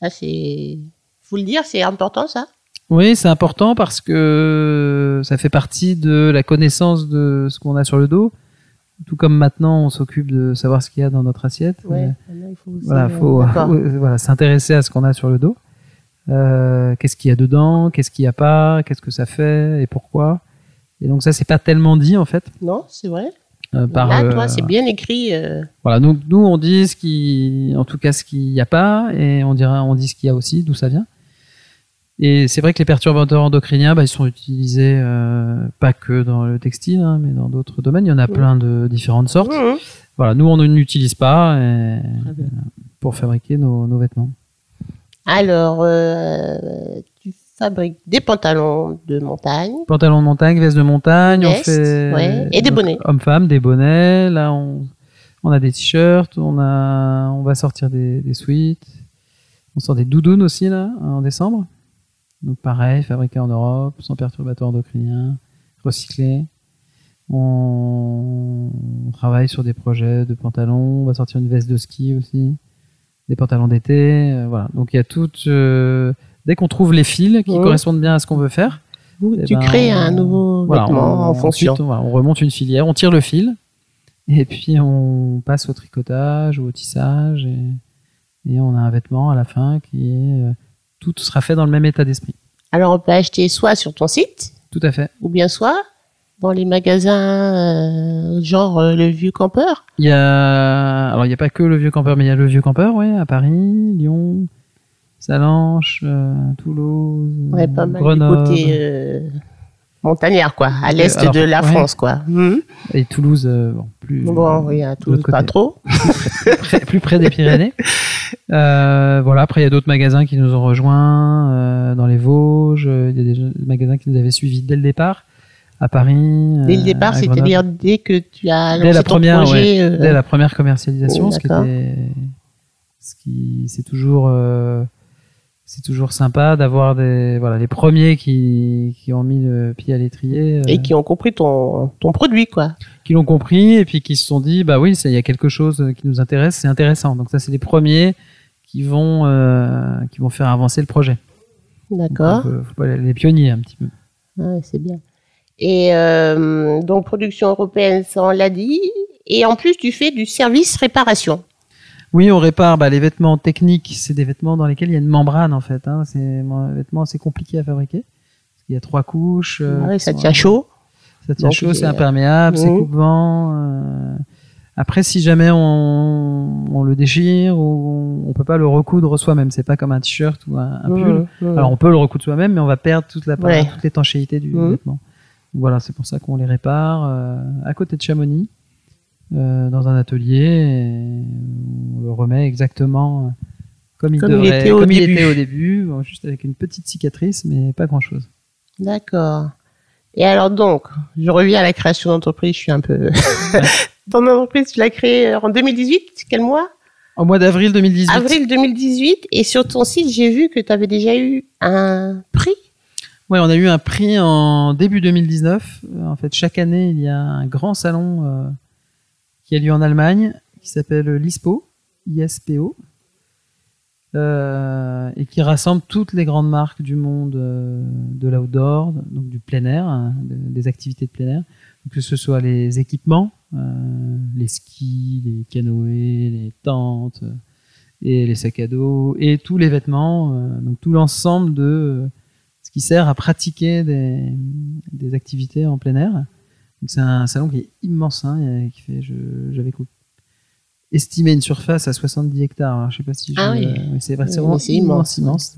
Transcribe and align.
Ça, 0.02 0.10
c'est. 0.10 0.78
Faut 1.22 1.38
le 1.38 1.44
dire, 1.44 1.64
c'est 1.66 1.82
important, 1.82 2.28
ça 2.28 2.48
Oui, 2.90 3.16
c'est 3.16 3.28
important 3.28 3.76
parce 3.76 4.00
que 4.02 5.22
ça 5.24 5.38
fait 5.38 5.50
partie 5.50 5.96
de 5.96 6.32
la 6.34 6.42
connaissance 6.44 7.10
de 7.10 7.48
ce 7.50 7.60
qu'on 7.60 7.76
a 7.76 7.84
sur 7.84 7.98
le 7.98 8.08
dos. 8.08 8.32
Tout 9.06 9.16
comme 9.16 9.36
maintenant, 9.38 9.84
on 9.86 9.90
s'occupe 9.90 10.32
de 10.32 10.54
savoir 10.54 10.82
ce 10.82 10.90
qu'il 10.90 11.02
y 11.02 11.04
a 11.04 11.10
dans 11.10 11.22
notre 11.22 11.46
assiette. 11.46 11.78
Ouais. 11.86 12.14
Euh, 12.32 12.34
Là, 12.42 12.48
il 12.50 12.56
faut 12.56 12.72
voilà, 12.82 13.06
euh, 13.06 13.10
faut 13.10 13.42
euh, 13.44 13.98
voilà, 14.00 14.18
s'intéresser 14.18 14.74
à 14.74 14.82
ce 14.82 14.90
qu'on 14.90 15.04
a 15.04 15.14
sur 15.14 15.30
le 15.30 15.38
dos. 15.38 15.56
Euh, 16.30 16.96
qu'est-ce 17.00 17.16
qu'il 17.16 17.30
y 17.30 17.32
a 17.32 17.36
dedans, 17.36 17.90
qu'est-ce 17.92 18.10
qu'il 18.10 18.24
n'y 18.24 18.28
a 18.28 18.34
pas, 18.34 18.82
qu'est-ce 18.84 19.02
que 19.02 19.12
ça 19.12 19.26
fait 19.26 19.82
et 19.84 19.88
pourquoi. 19.88 20.42
Et 21.00 21.08
donc 21.08 21.22
ça, 21.24 21.32
c'est 21.32 21.46
pas 21.46 21.60
tellement 21.60 21.96
dit 21.98 22.18
en 22.18 22.26
fait. 22.26 22.46
Non, 22.62 22.86
c'est 22.90 23.08
vrai. 23.08 23.26
euh, 23.76 23.86
par, 23.86 24.08
Là, 24.08 24.24
euh, 24.24 24.32
toi, 24.32 24.48
c'est 24.48 24.66
bien 24.66 24.86
écrit. 24.88 25.34
euh, 25.34 25.62
Voilà, 25.84 26.00
nous, 26.00 26.18
nous 26.28 26.44
on 26.44 26.58
dit 26.58 26.88
ce 26.88 26.96
qui, 26.96 27.74
en 27.78 27.86
tout 27.86 27.98
cas 28.00 28.14
ce 28.14 28.24
qu'il 28.24 28.50
n'y 28.52 28.60
a 28.62 28.66
pas, 28.66 29.10
et 29.14 29.44
on 29.44 29.54
dira, 29.54 29.84
on 29.84 29.94
dit 29.94 30.08
ce 30.08 30.16
qu'il 30.16 30.28
y 30.28 30.30
a 30.30 30.36
aussi, 30.36 30.64
d'où 30.64 30.74
ça 30.74 30.88
vient. 30.90 31.06
Et 32.20 32.48
c'est 32.48 32.62
vrai 32.62 32.74
que 32.74 32.80
les 32.80 32.86
perturbateurs 32.86 33.44
endocriniens, 33.44 33.94
bah, 33.94 34.02
ils 34.04 34.08
sont 34.08 34.26
utilisés 34.26 34.96
euh, 34.98 35.68
pas 35.80 35.94
que 35.94 36.24
dans 36.24 36.46
le 36.46 36.58
textile, 36.58 37.02
hein, 37.02 37.20
mais 37.22 37.32
dans 37.32 37.48
d'autres 37.48 37.82
domaines. 37.84 38.06
Il 38.06 38.10
y 38.10 38.12
en 38.12 38.18
a 38.18 38.28
plein 38.28 38.56
de 38.56 38.88
différentes 38.90 39.30
sortes. 39.30 39.52
Voilà, 40.18 40.34
nous 40.34 40.46
on 40.48 40.58
ne 40.58 40.66
l'utilise 40.66 41.14
pas 41.14 41.58
et- 41.60 42.00
bien. 42.36 42.46
pour 43.00 43.16
fabriquer 43.16 43.58
nos, 43.58 43.86
nos 43.86 44.00
vêtements. 44.00 44.32
Alors, 45.28 45.80
euh, 45.82 46.58
tu 47.22 47.34
fabriques 47.60 47.98
des 48.08 48.20
pantalons 48.22 49.00
de 49.08 49.20
montagne. 49.20 49.74
Pantalons 49.88 50.20
de 50.22 50.26
montagne, 50.26 50.60
vestes 50.60 50.78
de 50.78 50.82
montagne, 50.82 51.46
on 51.46 51.50
Vestes, 51.52 51.66
fait 51.66 52.14
ouais, 52.16 52.48
et 52.52 52.62
des 52.64 52.70
donc, 52.70 52.78
bonnets. 52.78 52.98
Hommes-femmes, 53.04 53.48
des 53.48 53.60
bonnets. 53.60 54.30
Là, 54.32 54.52
on, 54.54 54.88
on 55.44 55.52
a 55.52 55.60
des 55.60 55.72
t-shirts, 55.72 56.38
on 56.40 56.58
a, 56.60 57.30
on 57.30 57.44
va 57.44 57.54
sortir 57.54 57.90
des, 57.92 58.22
des 58.22 58.34
sweats. 58.34 58.76
On 59.76 59.80
sort 59.80 59.94
des 59.96 60.06
doudounes 60.06 60.42
aussi 60.42 60.68
là 60.70 60.90
en 61.04 61.22
décembre. 61.22 61.66
Donc 62.44 62.58
pareil, 62.60 63.04
fabriqués 63.04 63.40
en 63.40 63.48
Europe, 63.48 63.96
sans 64.00 64.16
perturbateurs 64.16 64.68
endocriniens, 64.70 65.38
recyclés. 65.84 66.46
On, 67.30 68.70
on 69.08 69.12
travaille 69.12 69.50
sur 69.50 69.64
des 69.64 69.74
projets 69.74 70.26
de 70.26 70.34
pantalons. 70.34 71.02
On 71.02 71.06
va 71.06 71.14
sortir 71.14 71.40
une 71.40 71.48
veste 71.50 71.70
de 71.70 71.78
ski 71.78 72.14
aussi, 72.16 72.56
des 73.28 73.36
pantalons 73.36 73.68
d'été. 73.68 74.32
euh, 74.32 74.48
voilà. 74.48 74.70
Donc 74.74 74.94
il 74.94 74.98
y 74.98 75.00
a 75.00 75.04
tout. 75.04 75.30
euh, 75.48 76.14
dès 76.46 76.56
qu'on 76.56 76.68
trouve 76.68 76.94
les 76.94 77.04
fils 77.04 77.44
qui 77.44 77.52
correspondent 77.64 78.00
bien 78.00 78.16
à 78.16 78.20
ce 78.20 78.28
qu'on 78.28 78.38
veut 78.38 78.48
faire, 78.50 78.82
eh 79.22 79.44
tu 79.46 79.56
ben, 79.56 79.60
crées 79.62 79.92
un 79.92 80.12
nouveau 80.12 80.66
voilà, 80.66 80.84
vêtement 80.84 81.14
on- 81.14 81.30
en 81.30 81.34
fonction. 81.34 81.72
ensuite, 81.74 81.82
on, 81.82 81.88
voilà, 81.88 82.02
on 82.04 82.12
remonte 82.12 82.40
une 82.42 82.52
filière, 82.52 82.88
on 82.88 82.94
tire 82.94 83.12
le 83.12 83.20
fil 83.20 83.56
Et 84.28 84.46
puis 84.46 84.80
on 84.80 85.42
passe 85.46 85.68
au 85.70 85.74
tricotage 85.74 86.60
ou 86.60 86.66
au 86.68 86.72
tissage 86.72 87.46
et, 87.46 87.72
et 88.54 88.62
on 88.62 88.76
a 88.76 88.80
un 88.80 88.90
vêtement 88.90 89.32
à 89.32 89.36
la 89.36 89.44
fin 89.44 89.80
qui 89.82 90.10
est 90.12 90.42
euh, 90.44 90.52
tout 91.00 91.14
sera 91.18 91.42
fait 91.42 91.56
dans 91.56 91.66
le 91.66 91.72
même 91.72 91.86
état 91.86 92.04
d'esprit. 92.06 92.36
Alors 92.72 92.94
on 92.94 93.00
peut 93.00 93.12
acheter 93.12 93.48
soit 93.50 93.76
sur 93.76 93.94
ton 93.94 94.08
site, 94.08 94.54
Tout 94.72 94.80
à 94.84 94.92
fait. 94.92 95.10
ou 95.22 95.30
bien 95.30 95.48
soit 95.48 95.82
dans 96.40 96.52
les 96.52 96.66
magasins 96.66 98.36
euh, 98.38 98.42
genre 98.42 98.80
euh, 98.80 98.96
le 98.96 99.08
Vieux 99.08 99.32
Campeur. 99.32 99.86
Il 99.98 100.06
y 100.06 100.12
a 100.12 101.10
alors 101.10 101.26
il 101.26 101.30
n'y 101.30 101.34
a 101.34 101.38
pas 101.38 101.50
que 101.50 101.64
le 101.64 101.78
vieux 101.78 101.90
campeur, 101.92 102.16
mais 102.18 102.26
il 102.26 102.28
y 102.28 102.32
a 102.32 102.36
le 102.36 102.46
vieux 102.46 102.62
campeur, 102.62 102.94
ouais, 102.94 103.16
à 103.18 103.26
Paris, 103.26 103.94
Lyon, 103.96 104.46
Salanches, 105.20 106.02
euh, 106.04 106.34
Toulouse, 106.58 107.32
Ouais, 107.52 107.68
pas 107.68 107.86
mal 107.88 108.02
Grenoble 108.02 108.44
du 108.44 108.50
côté 108.50 109.22
montagnard, 110.08 110.56
quoi, 110.56 110.70
à 110.84 110.92
l'est 110.92 111.20
de 111.34 111.40
la 111.42 111.62
ouais. 111.62 111.68
France, 111.72 111.96
quoi. 111.96 112.22
Mhm. 112.28 112.62
et 112.94 113.06
Toulouse, 113.06 113.46
euh, 113.50 113.72
bon, 113.72 113.88
plus 114.00 114.22
Bon, 114.24 114.60
oui, 114.66 114.84
à 114.84 114.96
Toulouse, 114.96 115.24
pas 115.28 115.44
trop. 115.44 115.78
plus 116.88 117.00
près 117.00 117.20
des 117.20 117.30
Pyrénées. 117.30 117.74
Euh, 118.52 119.22
voilà. 119.24 119.42
Après, 119.44 119.62
il 119.62 119.64
y 119.64 119.68
a 119.68 119.70
d'autres 119.70 119.88
magasins 119.88 120.26
qui 120.26 120.38
nous 120.38 120.54
ont 120.54 120.62
rejoints 120.64 121.52
euh, 121.54 121.96
dans 121.96 122.08
les 122.08 122.18
Vosges. 122.18 122.86
euh, 122.88 123.12
Il 123.16 123.18
y 123.18 123.32
a 123.32 123.34
des 123.34 123.66
magasins 123.66 123.98
qui 123.98 124.10
nous 124.10 124.18
avaient 124.20 124.32
suivis 124.32 124.62
dès 124.62 124.76
le 124.76 124.82
départ 124.82 125.24
à 125.80 125.88
Paris. 125.90 126.16
Dès 126.66 126.76
le 126.78 126.84
départ, 126.84 127.16
c'est-à-dire 127.16 127.64
dès 127.64 128.00
que 128.00 128.18
tu 128.20 128.50
as 128.50 128.78
Dès 128.78 128.86
lancé 128.86 128.94
la 128.98 129.04
ton 129.04 129.10
première, 129.16 129.44
projet. 129.44 129.90
dès 129.98 130.12
la 130.12 130.24
première 130.24 130.56
commercialisation, 130.56 131.30
ce 131.32 131.40
qui 131.40 131.48
était, 131.48 131.96
ce 133.00 133.16
qui, 133.16 133.66
c'est 133.68 133.84
toujours, 133.84 134.28
c'est 135.70 135.82
toujours 135.84 136.14
sympa 136.14 136.56
d'avoir 136.56 136.96
des, 136.96 137.38
voilà, 137.40 137.58
les 137.58 137.68
premiers 137.68 138.16
qui, 138.16 138.96
qui 139.04 139.12
ont 139.12 139.22
mis 139.24 139.44
le 139.44 139.74
pied 139.78 139.94
à 139.94 139.98
l'étrier, 139.98 140.60
euh, 140.60 140.64
et 140.66 140.82
qui 140.82 140.94
ont 140.94 141.04
compris 141.04 141.34
ton, 141.34 141.90
ton 142.00 142.14
produit, 142.14 142.48
quoi. 142.48 142.74
qui 143.04 143.12
l'ont 143.12 143.26
compris 143.26 143.74
et 143.76 143.84
puis 143.84 144.00
qui 144.02 144.16
se 144.16 144.26
sont 144.26 144.40
dit, 144.40 144.64
bah 144.64 144.80
oui, 144.80 144.96
ça, 144.96 145.10
il 145.10 145.14
y 145.14 145.18
a 145.18 145.22
quelque 145.22 145.50
chose 145.50 145.94
qui 145.98 146.08
nous 146.08 146.22
intéresse, 146.22 146.56
c'est 146.56 146.70
intéressant. 146.70 147.18
Donc 147.18 147.30
ça, 147.30 147.38
c'est 147.40 147.52
les 147.52 147.60
premiers 147.60 148.16
qui 148.64 148.82
vont, 148.84 149.26
euh, 149.26 149.98
qui 150.12 150.20
vont 150.20 150.30
faire 150.30 150.48
avancer 150.48 150.80
le 150.80 150.88
projet. 150.88 151.18
D'accord. 151.92 152.46
Euh, 152.48 152.64
faut 152.64 152.74
pas 152.74 152.88
les- 152.88 152.98
les 152.98 153.14
pionniers 153.14 153.50
un 153.52 153.60
petit 153.60 153.76
peu. 153.76 153.86
Ouais, 154.38 154.62
c'est 154.64 154.82
bien. 154.82 155.00
Et 155.60 155.94
euh, 155.94 156.82
donc, 156.82 157.06
production 157.06 157.50
européenne, 157.50 158.04
ça 158.08 158.24
on 158.24 158.30
l'a 158.30 158.50
dit. 158.50 158.80
Et 159.26 159.44
en 159.44 159.58
plus, 159.58 159.76
tu 159.76 159.92
fais 159.92 160.12
du 160.12 160.26
service 160.26 160.78
réparation. 160.78 161.44
Oui, 162.14 162.32
on 162.32 162.40
répare 162.40 162.78
bah, 162.78 162.90
les 162.90 163.00
vêtements 163.00 163.38
techniques. 163.38 163.94
C'est 163.98 164.14
des 164.14 164.24
vêtements 164.24 164.56
dans 164.58 164.66
lesquels 164.66 164.90
il 164.90 164.94
y 164.94 164.96
a 164.96 165.00
une 165.00 165.08
membrane 165.08 165.54
en 165.54 165.62
fait. 165.62 165.88
Hein. 165.88 166.04
C'est 166.06 166.40
un 166.40 166.72
vêtement 166.74 167.02
assez 167.04 167.20
compliqué 167.20 167.60
à 167.60 167.64
fabriquer. 167.64 168.04
Il 168.70 168.74
y 168.74 168.76
a 168.78 168.82
trois 168.82 169.04
couches. 169.04 169.62
euh, 169.62 169.82
Ah 169.84 169.88
ouais, 169.90 170.00
ça 170.00 170.14
tient 170.14 170.34
chaud. 170.34 170.68
Ça 171.28 171.36
tient 171.36 171.50
Donc, 171.50 171.54
chaud, 171.56 171.74
c'est 171.74 171.86
imperméable, 171.86 172.58
c'est 172.58 172.70
mhm. 172.70 172.78
coupe-vent. 172.80 173.54
euh. 173.56 174.16
Après, 174.80 175.02
si 175.04 175.22
jamais 175.22 175.50
on, 175.52 176.66
on 176.72 176.84
le 176.84 176.96
déchire 176.96 177.58
ou 177.58 178.24
on, 178.26 178.30
on 178.30 178.34
peut 178.34 178.44
pas 178.44 178.58
le 178.58 178.68
recoudre 178.68 179.18
soi-même, 179.18 179.50
c'est 179.52 179.64
pas 179.64 179.76
comme 179.76 179.92
un 179.92 180.00
t-shirt 180.00 180.40
ou 180.48 180.58
un, 180.58 180.80
un 180.84 180.88
pull. 180.88 181.28
Mmh, 181.42 181.46
mmh. 181.46 181.58
Alors 181.58 181.72
on 181.72 181.78
peut 181.78 181.90
le 181.90 181.98
recoudre 181.98 182.24
soi-même, 182.24 182.54
mais 182.54 182.60
on 182.62 182.68
va 182.68 182.78
perdre 182.78 183.08
toute 183.08 183.26
la 183.26 183.36
Ouais. 183.40 183.66
toute 183.66 183.84
l'étanchéité 183.84 184.40
du 184.40 184.54
Mhm. 184.54 184.72
vêtement. 184.72 185.00
Voilà, 185.54 185.80
c'est 185.80 185.94
pour 185.96 186.06
ça 186.06 186.20
qu'on 186.20 186.36
les 186.36 186.46
répare 186.46 187.06
euh, 187.10 187.42
à 187.66 187.74
côté 187.74 187.98
de 187.98 188.02
Chamonix, 188.02 188.50
euh, 189.36 189.70
dans 189.70 189.88
un 189.88 189.96
atelier. 189.98 191.24
on 191.98 192.02
le 192.02 192.12
remet 192.12 192.48
exactement 192.48 193.28
euh, 193.28 193.30
comme 193.98 194.14
il 194.16 194.22
Comme 194.22 194.44
il 194.44 194.54
était 194.54 194.72
au 194.72 194.80
comme 194.80 194.92
il 194.92 195.00
début. 195.00 195.14
était 195.14 195.26
au 195.26 195.34
début, 195.34 195.84
bon, 195.86 196.04
juste 196.04 196.26
avec 196.26 196.44
une 196.44 196.54
petite 196.56 196.88
cicatrice, 196.88 197.46
mais 197.46 197.74
pas 197.74 197.88
grand-chose. 197.88 198.30
D'accord. 198.80 199.50
Et 200.14 200.24
alors 200.26 200.50
donc, 200.52 200.84
je 201.18 201.30
reviens 201.32 201.60
à 201.60 201.64
la 201.64 201.74
création 201.74 202.12
d'entreprise, 202.12 202.54
je 202.56 202.60
suis 202.60 202.72
un 202.72 202.80
peu... 202.80 203.10
Ton 204.12 204.26
entreprise, 204.28 204.72
tu 204.72 204.80
l'as 204.80 204.90
créée 204.90 205.36
en 205.36 205.50
2018, 205.50 206.26
quel 206.30 206.42
mois? 206.42 206.70
Au 207.18 207.26
mois 207.26 207.40
d'avril 207.40 207.74
2018. 207.74 208.16
Avril 208.16 208.48
2018. 208.48 209.28
Et 209.32 209.44
sur 209.44 209.68
ton 209.68 209.84
site, 209.84 210.08
j'ai 210.10 210.30
vu 210.30 210.50
que 210.50 210.60
tu 210.60 210.72
avais 210.72 210.88
déjà 210.88 211.18
eu 211.18 211.46
un 211.60 212.22
prix? 212.32 212.54
Ouais, 213.30 213.40
on 213.40 213.50
a 213.50 213.56
eu 213.56 213.68
un 213.68 213.80
prix 213.80 214.18
en 214.20 214.74
début 214.76 215.02
2019. 215.02 215.82
Euh, 215.96 216.06
En 216.06 216.16
fait, 216.16 216.34
chaque 216.34 216.58
année, 216.58 216.92
il 216.92 217.00
y 217.00 217.10
a 217.10 217.18
un 217.18 217.46
grand 217.48 217.74
salon 217.74 218.24
euh, 218.26 218.48
qui 219.48 219.56
a 219.56 219.60
lieu 219.60 219.72
en 219.72 219.82
Allemagne, 219.82 220.34
qui 220.60 220.68
s'appelle 220.68 221.10
l'ISPO, 221.16 221.66
ISPO, 222.06 222.76
euh, 224.16 225.10
et 225.16 225.26
qui 225.26 225.42
rassemble 225.42 225.82
toutes 225.88 226.12
les 226.12 226.26
grandes 226.26 226.50
marques 226.50 226.82
du 226.82 226.96
monde 226.98 227.36
euh, 227.36 227.82
de 228.12 228.28
l'outdoor, 228.28 228.92
donc 229.10 229.30
du 229.30 229.40
plein 229.40 229.64
air, 229.64 229.88
hein, 229.88 230.14
de- 230.24 230.36
des 230.36 230.68
activités 230.68 231.06
de 231.06 231.12
plein 231.12 231.28
air, 231.28 231.44
que 231.92 232.02
ce 232.02 232.18
soit 232.18 232.42
les 232.42 232.80
équipements, 232.80 233.32
euh, 233.54 234.18
les 234.36 234.50
skis, 234.50 235.22
les 235.26 235.46
canoës, 235.50 235.88
les 236.30 236.52
tentes 236.62 237.24
euh, 237.24 237.32
et 238.02 238.26
les 238.28 238.36
sacs 238.36 238.60
à 238.60 238.68
dos, 238.68 239.16
et 239.18 239.38
tous 239.38 239.58
les 239.58 239.70
vêtements, 239.70 240.40
donc 240.62 240.80
tout 240.82 240.92
l'ensemble 240.92 241.54
de 241.54 242.08
ce 242.62 242.70
qui 242.70 242.82
sert 242.82 243.08
à 243.08 243.16
pratiquer 243.16 243.84
des 243.84 245.14
activités 245.16 245.66
en 245.66 245.78
plein 245.80 245.96
air. 245.96 246.26
C'est 246.88 247.02
un 247.02 247.28
salon 247.28 247.48
qui 247.50 247.58
est 247.60 247.70
immense, 247.84 248.26
hein, 248.26 248.70
qui 248.74 248.82
fait, 248.82 249.02
j'avais 249.02 249.72
estimé 250.92 251.34
une 251.34 251.42
surface 251.42 251.88
à 251.88 251.94
70 251.94 252.42
hectares. 252.42 252.78
Alors, 252.78 252.92
je 252.92 252.98
sais 252.98 253.04
pas 253.04 253.14
si 253.14 253.34
je- 253.34 253.40
Ah 253.40 253.52
oui. 253.52 253.68
oui, 253.92 253.98
c'est 254.00 254.16
vraiment 254.16 254.32
immense, 254.78 255.18
immense. 255.18 255.58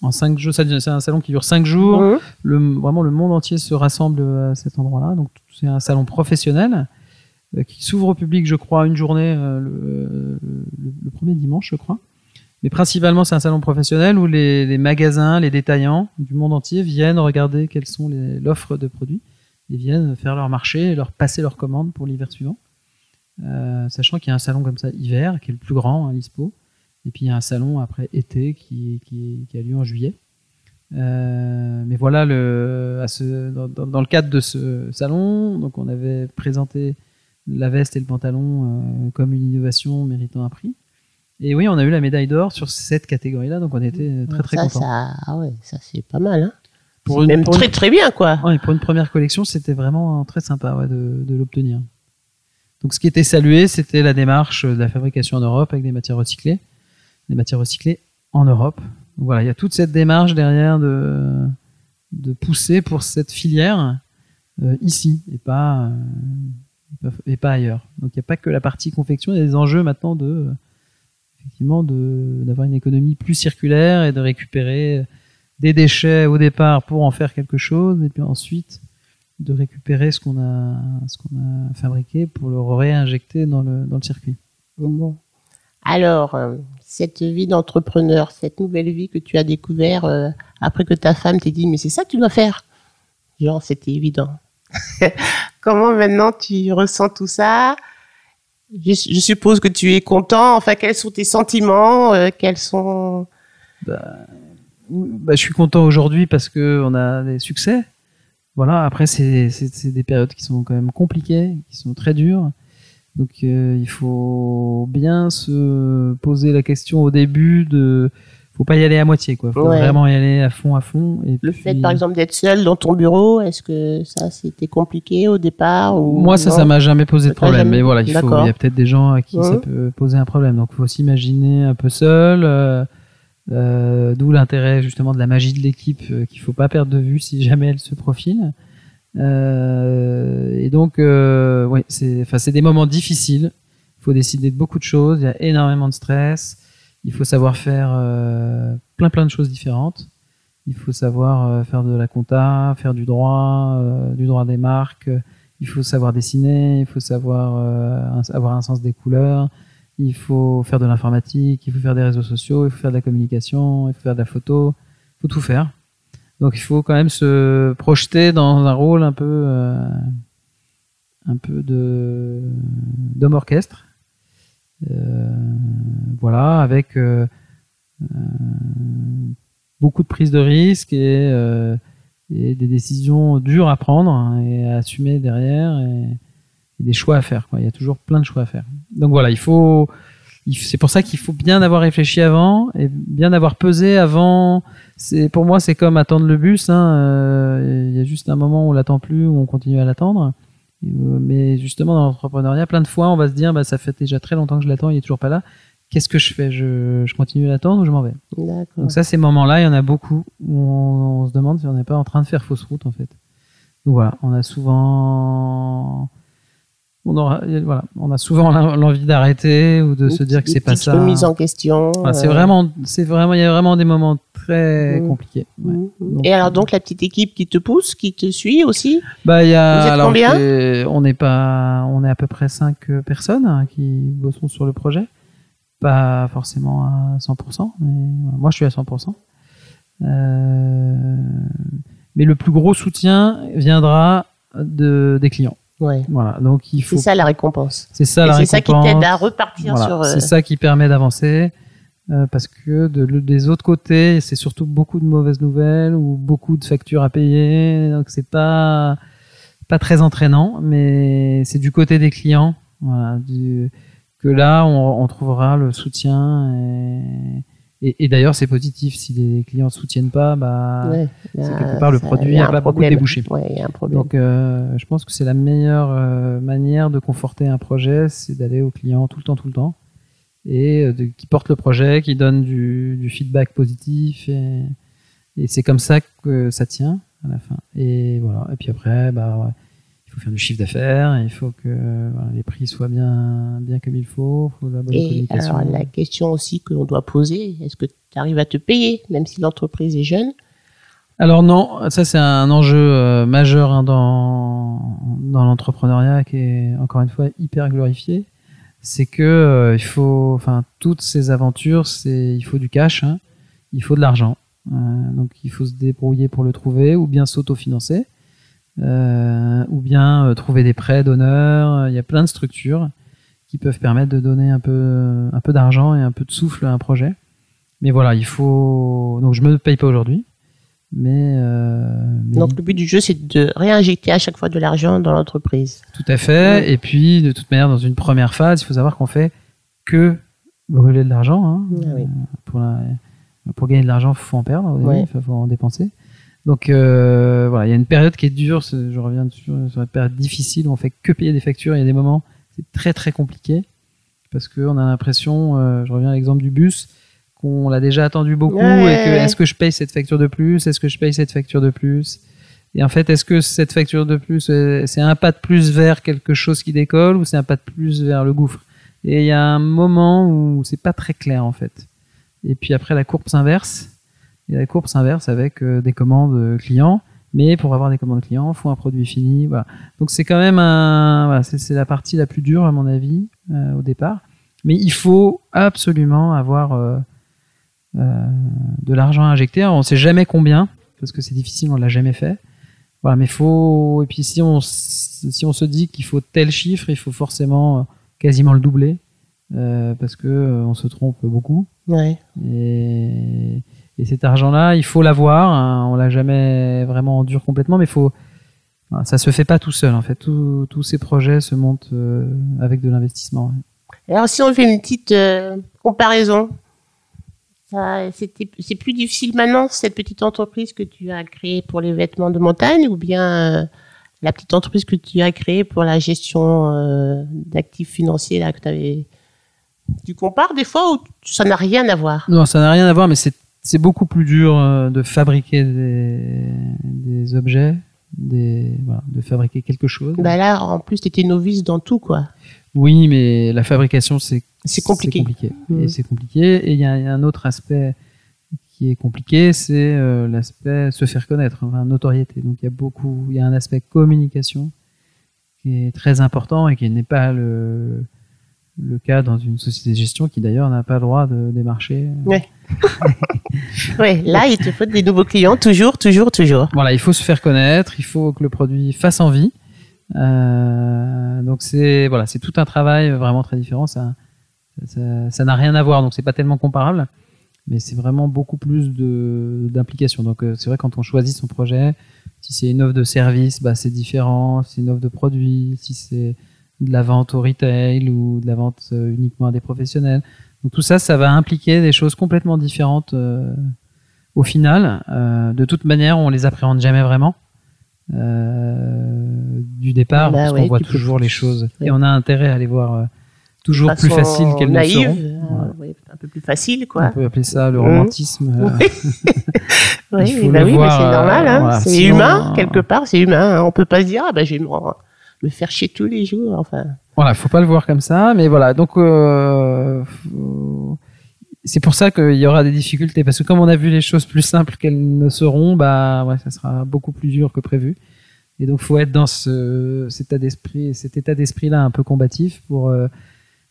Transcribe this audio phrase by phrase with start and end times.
[0.00, 2.00] En cinq jours, c'est un salon qui dure cinq jours.
[2.00, 2.18] Mmh.
[2.44, 5.16] Le, vraiment, le monde entier se rassemble à cet endroit-là.
[5.16, 6.86] Donc, c'est un salon professionnel
[7.56, 10.38] euh, qui s'ouvre au public, je crois, une journée euh, le,
[10.78, 11.98] le- le premier dimanche, je crois.
[12.62, 16.82] Mais principalement, c'est un salon professionnel où les, les magasins, les détaillants du monde entier
[16.82, 19.20] viennent regarder quelles sont les- l'offre de produits
[19.70, 22.56] et viennent faire leur marché et leur passer leurs commandes pour l'hiver suivant.
[23.44, 26.08] Euh, sachant qu'il y a un salon comme ça hiver qui est le plus grand
[26.08, 26.52] à l'ISPO.
[27.04, 29.84] Et puis il y a un salon après été qui, qui, qui a lieu en
[29.84, 30.14] juillet.
[30.94, 35.76] Euh, mais voilà, le, à ce, dans, dans- dans le cadre de ce salon, donc
[35.78, 36.96] on avait présenté
[37.46, 40.74] la veste et le pantalon euh, comme une innovation méritant un prix.
[41.40, 44.42] Et oui, on a eu la médaille d'or sur cette catégorie-là, donc on était très
[44.42, 44.80] très ça, contents.
[44.80, 46.42] ça, ah ouais, ça c'est pas mal.
[46.42, 46.52] Hein.
[47.08, 48.38] Pour une- même pour une- très très bien, quoi.
[48.44, 51.80] Ouais, pour une première collection, c'était vraiment très sympa ouais, de, de l'obtenir.
[52.82, 55.90] Donc, ce qui était salué, c'était la démarche de la fabrication en Europe avec des
[55.92, 56.60] matières recyclées,
[57.28, 57.98] des matières recyclées
[58.32, 58.80] en Europe.
[59.16, 61.46] Donc, voilà, il y a toute cette démarche derrière de,
[62.12, 63.98] de pousser pour cette filière
[64.62, 65.90] euh, ici et pas, euh,
[66.92, 67.86] et pas- et pas ailleurs.
[67.98, 70.14] Donc, il n'y a pas que la partie confection, il y a des enjeux maintenant
[70.14, 70.48] de
[71.40, 75.04] effectivement d'avoir une économie plus circulaire et de récupérer
[75.60, 78.80] des déchets au départ pour en faire quelque chose et puis ensuite
[79.40, 80.76] de récupérer ce qu'on a
[81.06, 84.36] ce qu'on a fabriqué pour le réinjecter dans le dans le circuit.
[84.76, 85.16] Bon.
[85.84, 90.28] Alors, euh, cette vie d'entrepreneur, cette nouvelle vie que tu as découvert euh,
[90.60, 92.64] après que ta femme t'ait dit, mais c'est ça que tu dois faire.
[93.40, 94.28] Genre, c'était évident.
[95.60, 97.76] Comment maintenant tu ressens tout ça?
[98.72, 100.56] Je, je suppose que tu es content.
[100.56, 102.12] Enfin, quels sont tes sentiments?
[102.12, 103.26] Euh, Quels sont
[104.90, 107.84] Bah, je suis content aujourd'hui parce que on a des succès.
[108.56, 108.84] Voilà.
[108.84, 109.50] Après, c'est
[109.92, 112.50] des périodes qui sont quand même compliquées, qui sont très dures.
[113.16, 118.10] Donc, euh, il faut bien se poser la question au début de
[118.56, 119.52] faut pas y aller à moitié, quoi.
[119.52, 119.78] Faut Ouais.
[119.78, 121.20] vraiment y aller à fond, à fond.
[121.24, 124.66] Et Le puis- fait, par exemple, d'être seul dans ton bureau, est-ce que ça, c'était
[124.66, 127.58] compliqué au départ ou Moi, ça, non ça m'a jamais posé de problème.
[127.60, 128.42] jamais- Mais voilà, il faut, D'accord.
[128.42, 129.60] il y a peut-être des gens à qui ça Mhm.
[129.60, 130.56] peut poser un problème.
[130.56, 132.42] Donc, il faut s'imaginer un peu seul.
[132.42, 132.84] euh,
[133.50, 136.98] euh, D'où l'intérêt justement de la magie de l'équipe euh, qu'il faut pas perdre de
[136.98, 138.52] vue si jamais elle se profile.
[139.16, 143.52] Euh, et donc, euh, ouais, c'est, enfin, c'est des moments difficiles.
[144.00, 145.20] Il faut décider de beaucoup de choses.
[145.20, 146.58] Il y a énormément de stress.
[147.04, 150.08] Il faut savoir faire euh, plein plein de choses différentes.
[150.66, 153.80] Il faut savoir euh, faire de la compta, faire du droit,
[154.14, 155.10] du droit des marques.
[155.60, 156.80] Il faut savoir dessiner.
[156.80, 159.48] Il faut savoir avoir un sens des couleurs.
[159.98, 161.66] Il faut faire de l'informatique.
[161.66, 162.66] Il faut faire des réseaux sociaux.
[162.66, 163.88] Il faut faire de la communication.
[163.88, 164.74] Il faut faire de la photo.
[165.18, 165.70] Il faut tout faire.
[166.40, 169.88] Donc il faut quand même se projeter dans un rôle un peu, euh,
[171.26, 172.40] un peu de
[173.16, 173.86] d'homme orchestre.
[174.88, 175.28] Euh,
[176.20, 177.26] voilà, avec euh,
[178.02, 178.06] euh,
[179.80, 181.76] beaucoup de prise de risque et, euh,
[182.32, 185.80] et des décisions dures à prendre et à assumer derrière
[186.80, 187.48] et des choix à faire.
[187.48, 187.60] Quoi.
[187.60, 188.64] Il y a toujours plein de choix à faire.
[188.96, 189.88] Donc voilà, il faut.
[190.50, 194.62] C'est pour ça qu'il faut bien avoir réfléchi avant et bien avoir pesé avant.
[194.96, 196.70] C'est pour moi, c'est comme attendre le bus.
[196.70, 199.78] hein, euh, Il y a juste un moment où on l'attend plus, où on continue
[199.78, 200.32] à l'attendre.
[200.86, 203.98] Euh, Mais justement, dans l'entrepreneuriat, plein de fois, on va se dire, bah, ça fait
[203.98, 205.42] déjà très longtemps que je l'attends, il est toujours pas là.
[205.90, 206.50] Qu'est-ce que je fais?
[206.50, 208.14] Je, je continue à l'attendre ou je m'en vais?
[208.36, 211.66] Donc ça, ces moments-là, il y en a beaucoup où on, on se demande si
[211.66, 213.10] on n'est pas en train de faire fausse route, en fait.
[213.84, 216.08] Donc voilà, on a souvent,
[217.10, 220.50] on aura, voilà, on a souvent l'en- l'envie d'arrêter ou de Une se dire que
[220.50, 220.92] c'est pas ça.
[220.92, 221.92] remise en question.
[221.96, 225.08] Enfin, c'est euh, vraiment, c'est vraiment, il y a vraiment des moments très Mm.
[225.08, 225.46] compliqués.
[225.64, 225.74] ouais.
[226.00, 229.42] Donc, Et alors donc la petite équipe qui te pousse, qui te suit aussi Bah,
[229.44, 230.34] il y a, Vous êtes alors, combien
[230.88, 233.82] on n'est pas, on est à peu près cinq euh, personnes hein, qui
[234.14, 235.06] bossons sur le projet.
[235.80, 237.92] Pas forcément à 100%, mais
[238.38, 239.14] moi je suis à 100%.
[240.02, 241.16] Euh,
[242.16, 244.26] mais le plus gros soutien viendra
[244.58, 245.56] de, des clients.
[245.80, 246.02] Ouais.
[246.08, 246.38] Voilà.
[246.40, 246.96] Donc il faut.
[246.96, 247.88] C'est ça la récompense.
[247.92, 248.92] C'est ça Et la c'est ça qui récompense.
[248.94, 250.00] t'aide à repartir Voilà, sur.
[250.02, 251.52] euh, C'est ça qui permet d'avancer.
[252.10, 256.16] euh, parce que de, le- des autres côtés, c'est surtout beaucoup de mauvaises nouvelles ou
[256.16, 257.90] beaucoup de factures à payer.
[257.90, 258.96] Donc c'est pas
[259.68, 263.70] pas très entraînant, mais c'est du côté des clients, voilà, du,
[264.18, 266.54] que là on, on trouvera le soutien.
[266.56, 267.44] Et,
[267.82, 271.58] et, et d'ailleurs c'est positif si les clients ne soutiennent pas, bah ouais, c'est a-
[271.58, 272.90] quelque part le produit n'a pas beaucoup problème.
[272.94, 273.22] débouché.
[273.30, 273.98] Ouais, il y a un problème.
[274.00, 278.36] Donc, euh, je pense que c'est la meilleure euh, manière de conforter un projet, c'est
[278.36, 279.74] d'aller au client tout le temps, tout le temps,
[280.44, 284.62] et euh, de, qui porte le projet, qui donne du, du feedback positif, et,
[285.36, 287.56] et c'est comme ça que ça tient à la fin.
[287.76, 288.46] Et voilà.
[288.52, 289.52] Et puis après, bah, ouais,
[290.18, 293.96] faut faire du chiffre d'affaires, il faut que voilà, les prix soient bien, bien comme
[293.96, 295.56] il faut, la bonne Et communication.
[295.56, 299.02] alors la question aussi que l'on doit poser, est-ce que tu arrives à te payer,
[299.10, 300.32] même si l'entreprise est jeune?
[301.20, 307.00] Alors non, ça c'est un enjeu euh, majeur hein, dans, dans l'entrepreneuriat qui est encore
[307.00, 308.26] une fois hyper glorifié.
[308.80, 313.18] C'est que euh, il faut, enfin toutes ces aventures, c'est il faut du cash, hein,
[313.72, 314.36] il faut de l'argent.
[314.70, 318.06] Euh, donc il faut se débrouiller pour le trouver ou bien s'autofinancer,
[318.80, 321.88] euh, ou bien euh, trouver des prêts d'honneur.
[321.88, 322.88] Il y a plein de structures
[323.48, 326.66] qui peuvent permettre de donner un peu un peu d'argent et un peu de souffle
[326.66, 327.14] à un projet.
[327.80, 329.18] Mais voilà, il faut.
[329.22, 330.24] Donc je me paye pas aujourd'hui.
[330.90, 331.86] Mais, euh,
[332.24, 335.12] mais Donc le but du jeu, c'est de réinjecter à chaque fois de l'argent dans
[335.12, 335.82] l'entreprise.
[335.92, 336.72] tout à fait.
[336.72, 339.30] Et puis, de toute manière, dans une première phase, il faut savoir qu'on fait
[339.84, 340.16] que
[340.70, 341.44] brûler de l'argent.
[341.46, 341.66] Hein.
[341.84, 342.02] Ah oui.
[342.04, 342.06] Euh,
[342.46, 342.80] Pour, la-
[343.54, 344.78] pour gagner de l'argent, il faut en perdre,
[345.14, 345.90] il faut en dépenser.
[346.46, 349.82] Donc euh, voilà, il y a une période qui est dure, je reviens dessus, sur
[349.82, 351.76] une période difficile où on fait que payer des factures.
[351.76, 352.22] Il y a des moments,
[352.56, 353.64] c'est très très compliqué
[354.30, 356.88] parce qu'on a l'impression, euh, je reviens à l'exemple du bus,
[357.34, 360.26] qu'on l'a déjà attendu beaucoup Ouais, et que est-ce que je paye cette facture de
[360.26, 360.66] plus?
[360.66, 362.20] Est-ce que je paye cette facture de plus?
[362.74, 365.70] Et en fait, est-ce que cette facture de plus, euh, c'est un pas de plus
[365.70, 368.64] vers quelque chose qui décolle ou c'est un pas de plus vers le gouffre?
[369.04, 371.86] Et il y a un moment où c'est pas très clair en fait.
[372.44, 373.97] Et puis après, la courbe s'inverse.
[374.48, 377.00] Et la courbe s'inverse avec euh, des commandes euh, clients.
[377.34, 379.46] Mais pour avoir des commandes clients, il faut un produit fini.
[379.46, 379.66] Voilà.
[379.98, 382.86] Donc c'est quand même un, voilà, c'est c'est la partie la plus dure à mon
[382.86, 384.22] avis euh, au départ.
[384.64, 386.98] Mais il faut absolument avoir euh,
[387.96, 388.26] euh,
[388.82, 389.62] de l'argent à injecter.
[389.62, 390.68] Alors, on ne sait jamais combien
[391.00, 392.38] parce que c'est difficile, on l'a jamais fait.
[393.02, 396.90] Voilà, mais faut et puis si on si on se dit qu'il faut tel chiffre,
[396.90, 397.82] il faut forcément euh,
[398.18, 398.98] quasiment le doubler
[399.54, 400.28] euh, parce que
[400.66, 401.66] on se trompe beaucoup.
[401.86, 402.18] Ouais.
[402.44, 403.62] Et,
[403.98, 405.52] et cet argent-là, il faut l'avoir.
[405.52, 408.12] Hein, on l'a jamais vraiment endure complètement, mais faut.
[408.92, 410.14] enfin, Ça se fait pas tout seul en fait.
[410.14, 412.30] Tous tous ces projets se montent euh,
[412.60, 413.46] avec de l'investissement.
[413.46, 414.14] ouais.
[414.14, 416.48] Alors si on fait une petite euh, comparaison,
[417.70, 422.38] c'est plus difficile maintenant, cette petite entreprise que tu as créée pour les vêtements de
[422.38, 423.66] montagne ou bien euh,
[424.22, 428.68] la petite entreprise que tu as créée pour la gestion d'actifs financiers là, que tu
[428.68, 429.06] avais.
[430.06, 432.24] Tu compares des fois ou ça n'a rien à voir?
[432.28, 435.64] Non, ça n'a rien à voir, mais c'est c'est beaucoup plus dur euh, de fabriquer
[435.64, 436.44] des,
[436.84, 437.76] des objets,
[438.16, 440.16] des, voilà, de fabriquer quelque chose.
[440.18, 442.28] Bah là, en plus, tu étais novice dans tout, quoi.
[442.74, 445.24] Oui, mais la fabrication, c'est C'est compliqué.
[445.70, 445.88] Et Mhm.
[445.88, 446.56] c'est compliqué.
[446.68, 447.94] Et il y, a il y a un autre aspect
[448.68, 452.40] qui est compliqué, c'est euh, l'aspect se faire connaître, enfin, notoriété.
[452.40, 454.70] Donc il y a beaucoup, il y a un aspect communication
[455.60, 458.04] qui est très important et qui n'est pas le,
[458.80, 462.08] le cas dans une société de gestion qui d'ailleurs n'a pas le droit de démarcher.
[462.24, 462.44] Ouais.
[463.98, 466.68] Ouais, là, il te faut des nouveaux clients, toujours, toujours, toujours.
[466.74, 469.52] Voilà, il faut se faire connaître, il faut que le produit fasse envie.
[470.14, 473.86] Euh, donc c'est voilà, c'est tout un travail vraiment très différent.
[473.86, 474.14] Ça,
[474.84, 477.08] ça, ça n'a rien à voir, donc c'est pas tellement comparable,
[477.66, 480.22] mais c'est vraiment beaucoup plus de d'implication.
[480.22, 481.94] Donc euh, c'est vrai quand on choisit son projet,
[482.40, 484.62] si c'est une offre de service, bah c'est différent.
[484.62, 486.36] Si c'est une offre de produit, si c'est
[486.80, 490.22] de la vente au retail ou de la vente euh, uniquement à des professionnels.
[490.62, 493.52] Donc tout ça, ça va impliquer des choses complètement différentes euh,
[494.34, 495.02] au final.
[495.08, 497.34] Euh, de toute manière, on les appréhende jamais vraiment
[498.14, 501.88] euh, du départ, Bah parce ouais, qu'on voit toujours les choses Ouais.
[501.88, 503.04] et on a intérêt à les voir euh,
[503.64, 505.16] toujours plus Façon faciles qu'elles ne naïve, seront.
[505.18, 505.92] euh, Voilà.
[506.12, 507.08] un peu plus facile, On quoi.
[507.10, 507.84] peut appeler ça le Mhm.
[507.84, 508.54] romantisme.
[508.60, 508.68] euh,
[510.12, 511.46] Oui, bah oui, mais c'est normal.
[511.48, 511.60] Hein.
[511.60, 513.58] voilà, c'est humain, quelque part, c'est humain.
[513.58, 513.62] hein.
[513.64, 514.60] On peut pas se dire, ah bah, je vais
[515.42, 516.54] me, me faire chier tous les jours.
[516.58, 516.84] Enfin,
[517.16, 518.74] Voilà, faut pas le voir comme ça, mais voilà.
[518.74, 520.98] Donc euh, faut-
[521.64, 524.00] c'est pour ça qu'il y aura des difficultés parce que comme on a vu les
[524.00, 527.96] choses plus simples qu'elles ne seront, bah ouais, ça sera beaucoup plus dur que prévu.
[528.60, 532.02] Et donc faut être dans ce, cet état d'esprit, cet état d'esprit là un peu
[532.02, 533.06] combatif pour, euh,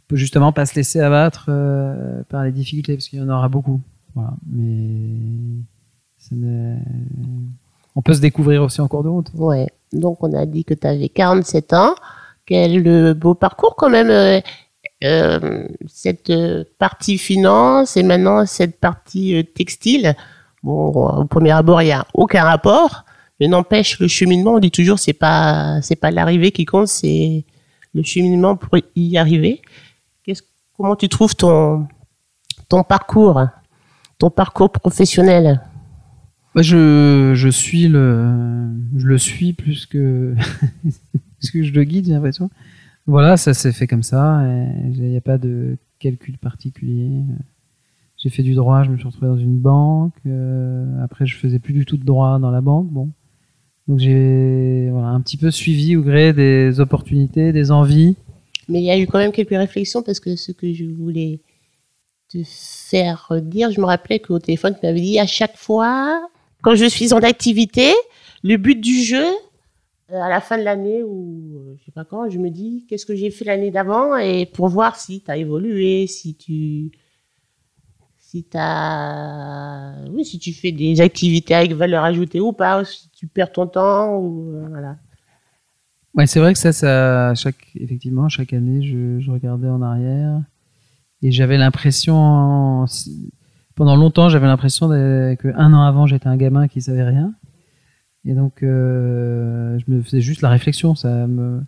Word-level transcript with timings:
pour 0.08 0.18
justement 0.18 0.52
pas 0.54 0.66
se 0.66 0.76
laisser 0.76 1.00
abattre 1.02 1.48
euh, 1.50 2.22
par 2.30 2.44
les 2.44 2.52
difficultés 2.52 2.94
parce 2.96 3.08
qu'il 3.10 3.20
y 3.20 3.22
en 3.22 3.30
aura 3.30 3.50
beaucoup. 3.50 3.82
Voilà, 4.16 4.34
mais 4.50 5.10
ça 6.18 6.36
n'est- 6.36 6.78
on 7.96 8.02
peut 8.02 8.14
se 8.14 8.22
découvrir 8.22 8.64
aussi 8.64 8.80
en 8.80 8.88
cours 8.88 9.04
de 9.04 9.10
route. 9.10 9.32
ouais. 9.34 9.68
Donc, 9.94 10.18
on 10.22 10.34
a 10.34 10.46
dit 10.46 10.64
que 10.66 10.74
tu 10.74 10.88
avais 10.88 11.10
47 11.10 11.74
ans. 11.74 11.96
Quel 12.46 12.88
euh, 12.88 13.14
beau 13.14 13.36
parcours, 13.36 13.76
quand 13.76 13.90
même. 13.90 14.10
euh, 14.10 14.42
euh, 15.04 15.68
cette 15.88 16.34
partie 16.80 17.20
finance 17.20 17.98
et 17.98 18.04
maintenant 18.04 18.46
cette 18.48 18.80
partie 18.80 19.48
textile. 19.54 20.16
Bon, 20.64 20.88
au 20.88 21.26
premier 21.26 21.52
abord, 21.52 21.82
il 21.84 21.86
n'y 21.86 21.92
a 21.92 22.06
aucun 22.14 22.44
rapport. 22.44 23.06
Mais 23.40 23.48
n'empêche, 23.48 24.00
le 24.00 24.08
cheminement, 24.08 24.56
on 24.56 24.60
dit 24.60 24.72
toujours, 24.72 24.98
c'est 24.98 25.14
pas, 25.14 25.80
c'est 25.84 25.96
pas 25.96 26.10
l'arrivée 26.10 26.52
qui 26.52 26.66
compte, 26.66 26.88
c'est 26.88 27.46
le 27.94 28.02
cheminement 28.04 28.56
pour 28.56 28.80
y 28.96 29.18
arriver. 29.18 29.62
Qu'est-ce, 30.24 30.42
comment 30.76 30.96
tu 30.96 31.10
trouves 31.10 31.36
ton, 31.36 31.88
ton 32.68 32.84
parcours, 32.84 33.44
ton 34.18 34.32
parcours 34.32 34.72
professionnel? 34.72 35.62
Bah, 36.58 36.64
je, 36.64 37.34
je 37.36 37.50
suis 37.50 37.88
le, 37.88 38.72
je 38.96 39.06
le 39.06 39.20
suis 39.20 39.54
plus 39.54 39.86
que, 39.86 40.34
plus 41.38 41.52
que 41.52 41.62
je 41.62 41.72
le 41.72 41.84
guide, 41.84 42.08
j'ai 42.08 42.14
l'impression. 42.14 42.50
Voilà, 43.06 43.38
ça 43.38 43.54
s'est 43.54 43.72
fait 43.72 43.86
comme 43.86 44.02
ça. 44.02 44.42
Il 44.86 45.04
n'y 45.04 45.18
a 45.18 45.22
pas 45.22 45.38
de 45.38 45.78
calcul 46.00 46.40
particulier. 46.40 47.12
J'ai 48.18 48.32
fait 48.32 48.42
du 48.42 48.56
droit, 48.56 48.84
je 48.84 48.90
me 48.90 48.98
suis 48.98 49.06
retrouvé 49.06 49.28
dans 49.28 49.38
une 49.38 49.60
banque. 49.60 50.16
euh, 50.26 51.04
après, 51.04 51.28
je 51.28 51.38
faisais 51.38 51.60
plus 51.60 51.74
du 51.74 51.86
tout 51.86 51.96
de 51.96 52.04
droit 52.04 52.40
dans 52.40 52.50
la 52.50 52.62
banque. 52.62 52.88
Bon, 52.88 53.12
donc 53.88 54.00
j'ai 54.00 54.90
voilà, 54.90 55.10
un 55.10 55.22
petit 55.22 55.38
peu 55.38 55.52
suivi 55.52 55.96
au 55.96 56.02
gré 56.02 56.34
des 56.34 56.80
opportunités, 56.80 57.54
des 57.54 57.70
envies. 57.70 58.16
Mais 58.68 58.80
il 58.80 58.86
y 58.86 58.90
a 58.90 58.98
eu 58.98 59.06
quand 59.06 59.20
même 59.20 59.32
quelques 59.32 59.50
réflexions 59.52 60.02
parce 60.02 60.20
que 60.20 60.36
ce 60.36 60.52
que 60.54 60.74
je 60.74 60.86
voulais 60.86 61.40
te 62.30 62.40
faire 62.44 63.32
dire, 63.44 63.70
je 63.70 63.80
me 63.80 63.86
rappelais 63.86 64.18
qu'au 64.18 64.40
téléphone, 64.40 64.74
tu 64.74 64.84
m'avais 64.84 65.02
dit 65.02 65.20
à 65.20 65.28
chaque 65.28 65.56
fois, 65.56 66.20
quand 66.68 66.76
je 66.76 66.84
suis 66.84 67.14
en 67.14 67.20
activité, 67.20 67.94
le 68.44 68.58
but 68.58 68.76
du 68.76 69.02
jeu, 69.02 69.24
euh, 70.12 70.22
à 70.22 70.28
la 70.28 70.42
fin 70.42 70.58
de 70.58 70.64
l'année 70.64 71.02
ou 71.02 71.60
euh, 71.60 71.76
je 71.80 71.86
sais 71.86 71.94
pas 71.94 72.04
quand, 72.04 72.30
je 72.30 72.40
me 72.40 72.50
dis 72.50 72.86
qu'est-ce 72.90 73.06
que 73.06 73.16
j'ai 73.16 73.32
fait 73.32 73.46
l'année 73.46 73.72
d'avant 73.72 74.18
et 74.18 74.46
pour 74.46 74.68
voir 74.68 74.98
si 74.98 75.22
tu 75.22 75.32
as 75.32 75.38
évolué, 75.38 76.08
si 76.08 76.36
tu 76.36 76.92
si 78.20 78.46
as 78.54 79.94
oui, 80.12 80.26
si 80.26 80.40
tu 80.40 80.52
fais 80.52 80.74
des 80.74 81.00
activités 81.00 81.56
avec 81.56 81.72
valeur 81.72 82.04
ajoutée 82.04 82.42
ou 82.42 82.52
pas, 82.52 82.84
si 82.84 83.10
tu 83.12 83.28
perds 83.28 83.54
ton 83.54 83.68
temps 83.68 84.18
ou 84.18 84.54
euh, 84.54 84.68
voilà. 84.68 84.98
Ouais, 86.16 86.28
c'est 86.28 86.42
vrai 86.42 86.52
que 86.52 86.60
ça, 86.60 86.74
ça, 86.74 87.34
chaque, 87.34 87.66
effectivement, 87.76 88.28
chaque 88.28 88.52
année, 88.52 88.86
je 88.86 89.32
regardais 89.32 89.70
en 89.70 89.82
arrière 89.82 90.42
et 91.22 91.32
j'avais 91.32 91.58
l'impression, 91.58 92.86
pendant 93.78 93.96
longtemps, 93.96 94.28
j'avais 94.28 94.48
l'impression 94.48 94.90
de- 94.90 95.36
que 95.40 95.48
un 95.56 95.72
an 95.74 95.84
avant, 95.84 96.06
j'étais 96.06 96.28
un 96.28 96.36
gamin 96.36 96.68
qui 96.68 96.82
savait 96.82 97.04
rien. 97.04 97.34
Et 98.26 98.34
donc, 98.34 98.62
euh, 98.64 99.80
je 99.80 99.86
me 99.90 100.02
faisais 100.02 100.20
juste 100.20 100.42
la 100.42 100.50
réflexion. 100.50 100.96
Ça 100.96 101.28
me... 101.28 101.62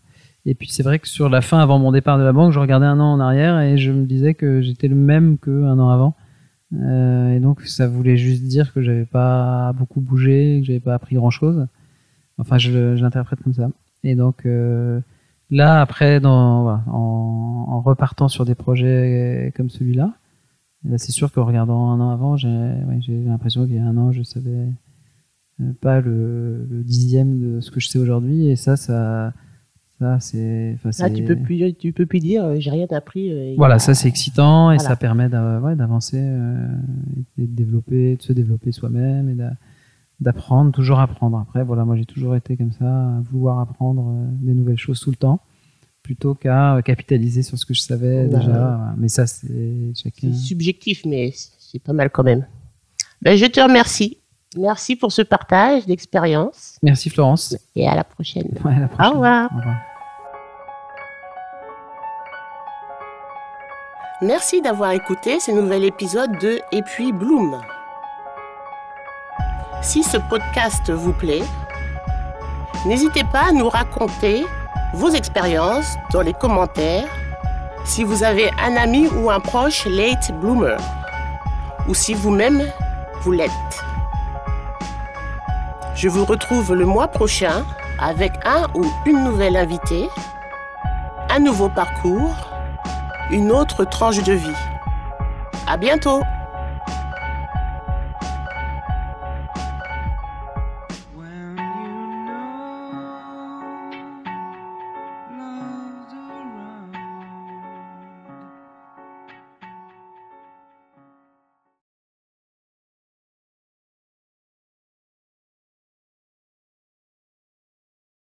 Et 0.45 0.55
puis, 0.55 0.67
c'est 0.69 0.83
vrai 0.83 0.99
que 0.99 1.07
sur 1.07 1.29
la 1.29 1.41
fin, 1.41 1.59
avant 1.59 1.79
mon 1.79 1.91
départ 1.91 2.17
de 2.17 2.23
la 2.23 2.33
banque, 2.33 2.51
je 2.51 2.59
regardais 2.59 2.87
un 2.87 2.99
an 2.99 3.13
en 3.13 3.19
arrière 3.21 3.59
et 3.61 3.77
je 3.77 3.91
me 3.91 4.05
disais 4.05 4.33
que 4.33 4.61
j'étais 4.61 4.87
le 4.89 4.95
même 4.95 5.37
qu'un 5.37 5.79
an 5.79 5.89
avant. 5.89 6.15
Euh, 6.73 7.31
et 7.35 7.39
donc, 7.39 7.61
ça 7.61 7.87
voulait 7.87 8.17
juste 8.17 8.43
dire 8.43 8.73
que 8.73 8.81
j'avais 8.81 9.05
pas 9.05 9.71
beaucoup 9.73 10.01
bougé, 10.01 10.59
que 10.61 10.67
j'avais 10.67 10.79
pas 10.79 10.95
appris 10.95 11.15
grand 11.15 11.29
chose. 11.29 11.67
Enfin, 12.39 12.57
je, 12.57 12.95
l'interprète 13.01 13.41
comme 13.43 13.53
ça. 13.53 13.69
Et 14.03 14.15
donc 14.15 14.45
euh, 14.45 15.01
là, 15.49 15.81
après, 15.81 16.19
dans, 16.19 16.81
en, 16.87 17.65
en 17.69 17.81
repartant 17.81 18.29
sur 18.29 18.45
des 18.45 18.55
projets 18.55 19.53
comme 19.55 19.69
celui-là, 19.69 20.13
là, 20.85 20.97
c'est 20.97 21.11
sûr 21.11 21.31
qu'en 21.31 21.45
regardant 21.45 21.89
un 21.91 21.99
an 21.99 22.09
avant, 22.11 22.37
j'ai 22.37 22.47
ouais, 22.47 22.99
l'impression 23.25 23.65
qu'il 23.65 23.75
y 23.75 23.79
a 23.79 23.85
un 23.85 23.97
an, 23.97 24.11
je 24.11 24.23
savais 24.23 24.67
euh, 25.61 25.73
pas 25.81 26.01
le, 26.01 26.65
le 26.69 26.83
dixième 26.83 27.39
de 27.39 27.59
ce 27.61 27.71
que 27.71 27.79
je 27.79 27.89
sais 27.89 27.99
aujourd'hui. 27.99 28.47
Et 28.47 28.55
ça, 28.55 28.75
ça, 28.77 29.33
ça 29.99 30.19
c'est. 30.19 30.77
Ah, 30.99 31.09
tu 31.09 31.23
peux 31.23 31.35
plus 31.35 31.73
tu 31.75 31.91
peux 31.93 32.05
plus 32.05 32.19
dire 32.19 32.43
euh, 32.45 32.55
j'ai 32.59 32.71
rien 32.71 32.87
appris. 32.91 33.31
euh, 33.31 33.55
Voilà, 33.57 33.75
a- 33.75 33.79
ça 33.79 33.93
c'est 33.93 34.07
excitant 34.07 34.71
et 34.71 34.75
Voilà. 34.77 34.89
ça 34.89 34.95
permet 34.95 35.27
d'avancer 35.29 36.17
euh, 36.21 36.67
et 37.37 37.45
de 37.47 37.53
développer, 37.55 38.15
de 38.15 38.21
se 38.21 38.31
développer 38.33 38.71
soi-même 38.71 39.29
et 39.29 39.35
d'a- 39.35 39.53
d'apprendre, 40.21 40.71
toujours 40.71 40.99
apprendre. 40.99 41.37
Après, 41.39 41.63
voilà, 41.63 41.85
moi 41.85 41.95
j'ai 41.95 42.05
toujours 42.05 42.35
été 42.35 42.55
comme 42.57 42.71
ça, 42.73 43.17
à 43.17 43.21
vouloir 43.21 43.59
apprendre 43.59 44.13
des 44.41 44.53
nouvelles 44.53 44.77
choses 44.77 44.99
tout 44.99 45.09
le 45.11 45.15
temps, 45.15 45.39
plutôt 46.09 46.33
qu'à 46.33 46.73
euh, 46.77 46.81
capitaliser 46.81 47.43
sur 47.43 47.55
ce 47.55 47.67
que 47.67 47.75
je 47.75 47.81
savais 47.81 48.25
Bah, 48.25 48.39
déjà. 48.39 48.79
Mais 48.97 49.09
ça, 49.09 49.27
c'est 49.27 49.91
chacun. 49.95 50.33
Subjectif, 50.33 51.05
mais 51.05 51.31
c'est 51.59 51.77
pas 51.77 51.93
mal 51.93 52.09
quand 52.09 52.23
même. 52.23 52.47
Ben, 53.21 53.37
je 53.37 53.45
te 53.45 53.59
remercie. 53.59 54.17
Merci 54.57 54.95
pour 54.95 55.11
ce 55.11 55.21
partage 55.21 55.85
d'expérience 55.85 56.79
Merci 56.81 57.11
Florence. 57.11 57.55
et 57.75 57.87
à 57.87 57.93
la 57.93 58.03
prochaine. 58.03 58.49
Ouais, 58.65 58.73
à 58.73 58.79
la 58.79 58.87
prochaine. 58.87 59.11
Au 59.11 59.13
revoir. 59.17 59.49
Au 59.53 59.57
revoir. 59.57 59.75
Merci 64.23 64.59
d'avoir 64.63 64.91
écouté 64.93 65.39
ce 65.39 65.51
nouvel 65.51 65.83
épisode 65.83 66.31
de 66.39 66.59
Et 66.71 66.81
puis 66.81 67.11
Bloom. 67.11 67.61
Si 69.83 70.01
ce 70.01 70.17
podcast 70.27 70.89
vous 70.89 71.13
plaît, 71.13 71.43
n'hésitez 72.87 73.23
pas 73.31 73.49
à 73.49 73.51
nous 73.51 73.69
raconter 73.69 74.43
vos 74.93 75.09
expériences 75.09 75.97
dans 76.11 76.21
les 76.21 76.33
commentaires 76.33 77.07
si 77.85 78.03
vous 78.03 78.23
avez 78.23 78.49
un 78.61 78.75
ami 78.75 79.07
ou 79.07 79.29
un 79.29 79.39
proche 79.39 79.85
late 79.85 80.31
bloomer 80.39 80.77
ou 81.87 81.93
si 81.93 82.13
vous-même 82.13 82.63
vous 83.21 83.31
l'êtes. 83.31 83.51
Je 85.95 86.07
vous 86.07 86.25
retrouve 86.25 86.73
le 86.73 86.85
mois 86.85 87.07
prochain 87.07 87.65
avec 87.99 88.31
un 88.45 88.67
ou 88.73 88.85
une 89.05 89.23
nouvelle 89.23 89.57
invitée, 89.57 90.09
un 91.29 91.39
nouveau 91.39 91.69
parcours, 91.69 92.35
une 93.31 93.51
autre 93.51 93.85
tranche 93.85 94.23
de 94.23 94.33
vie. 94.33 94.55
À 95.67 95.77
bientôt! 95.77 96.21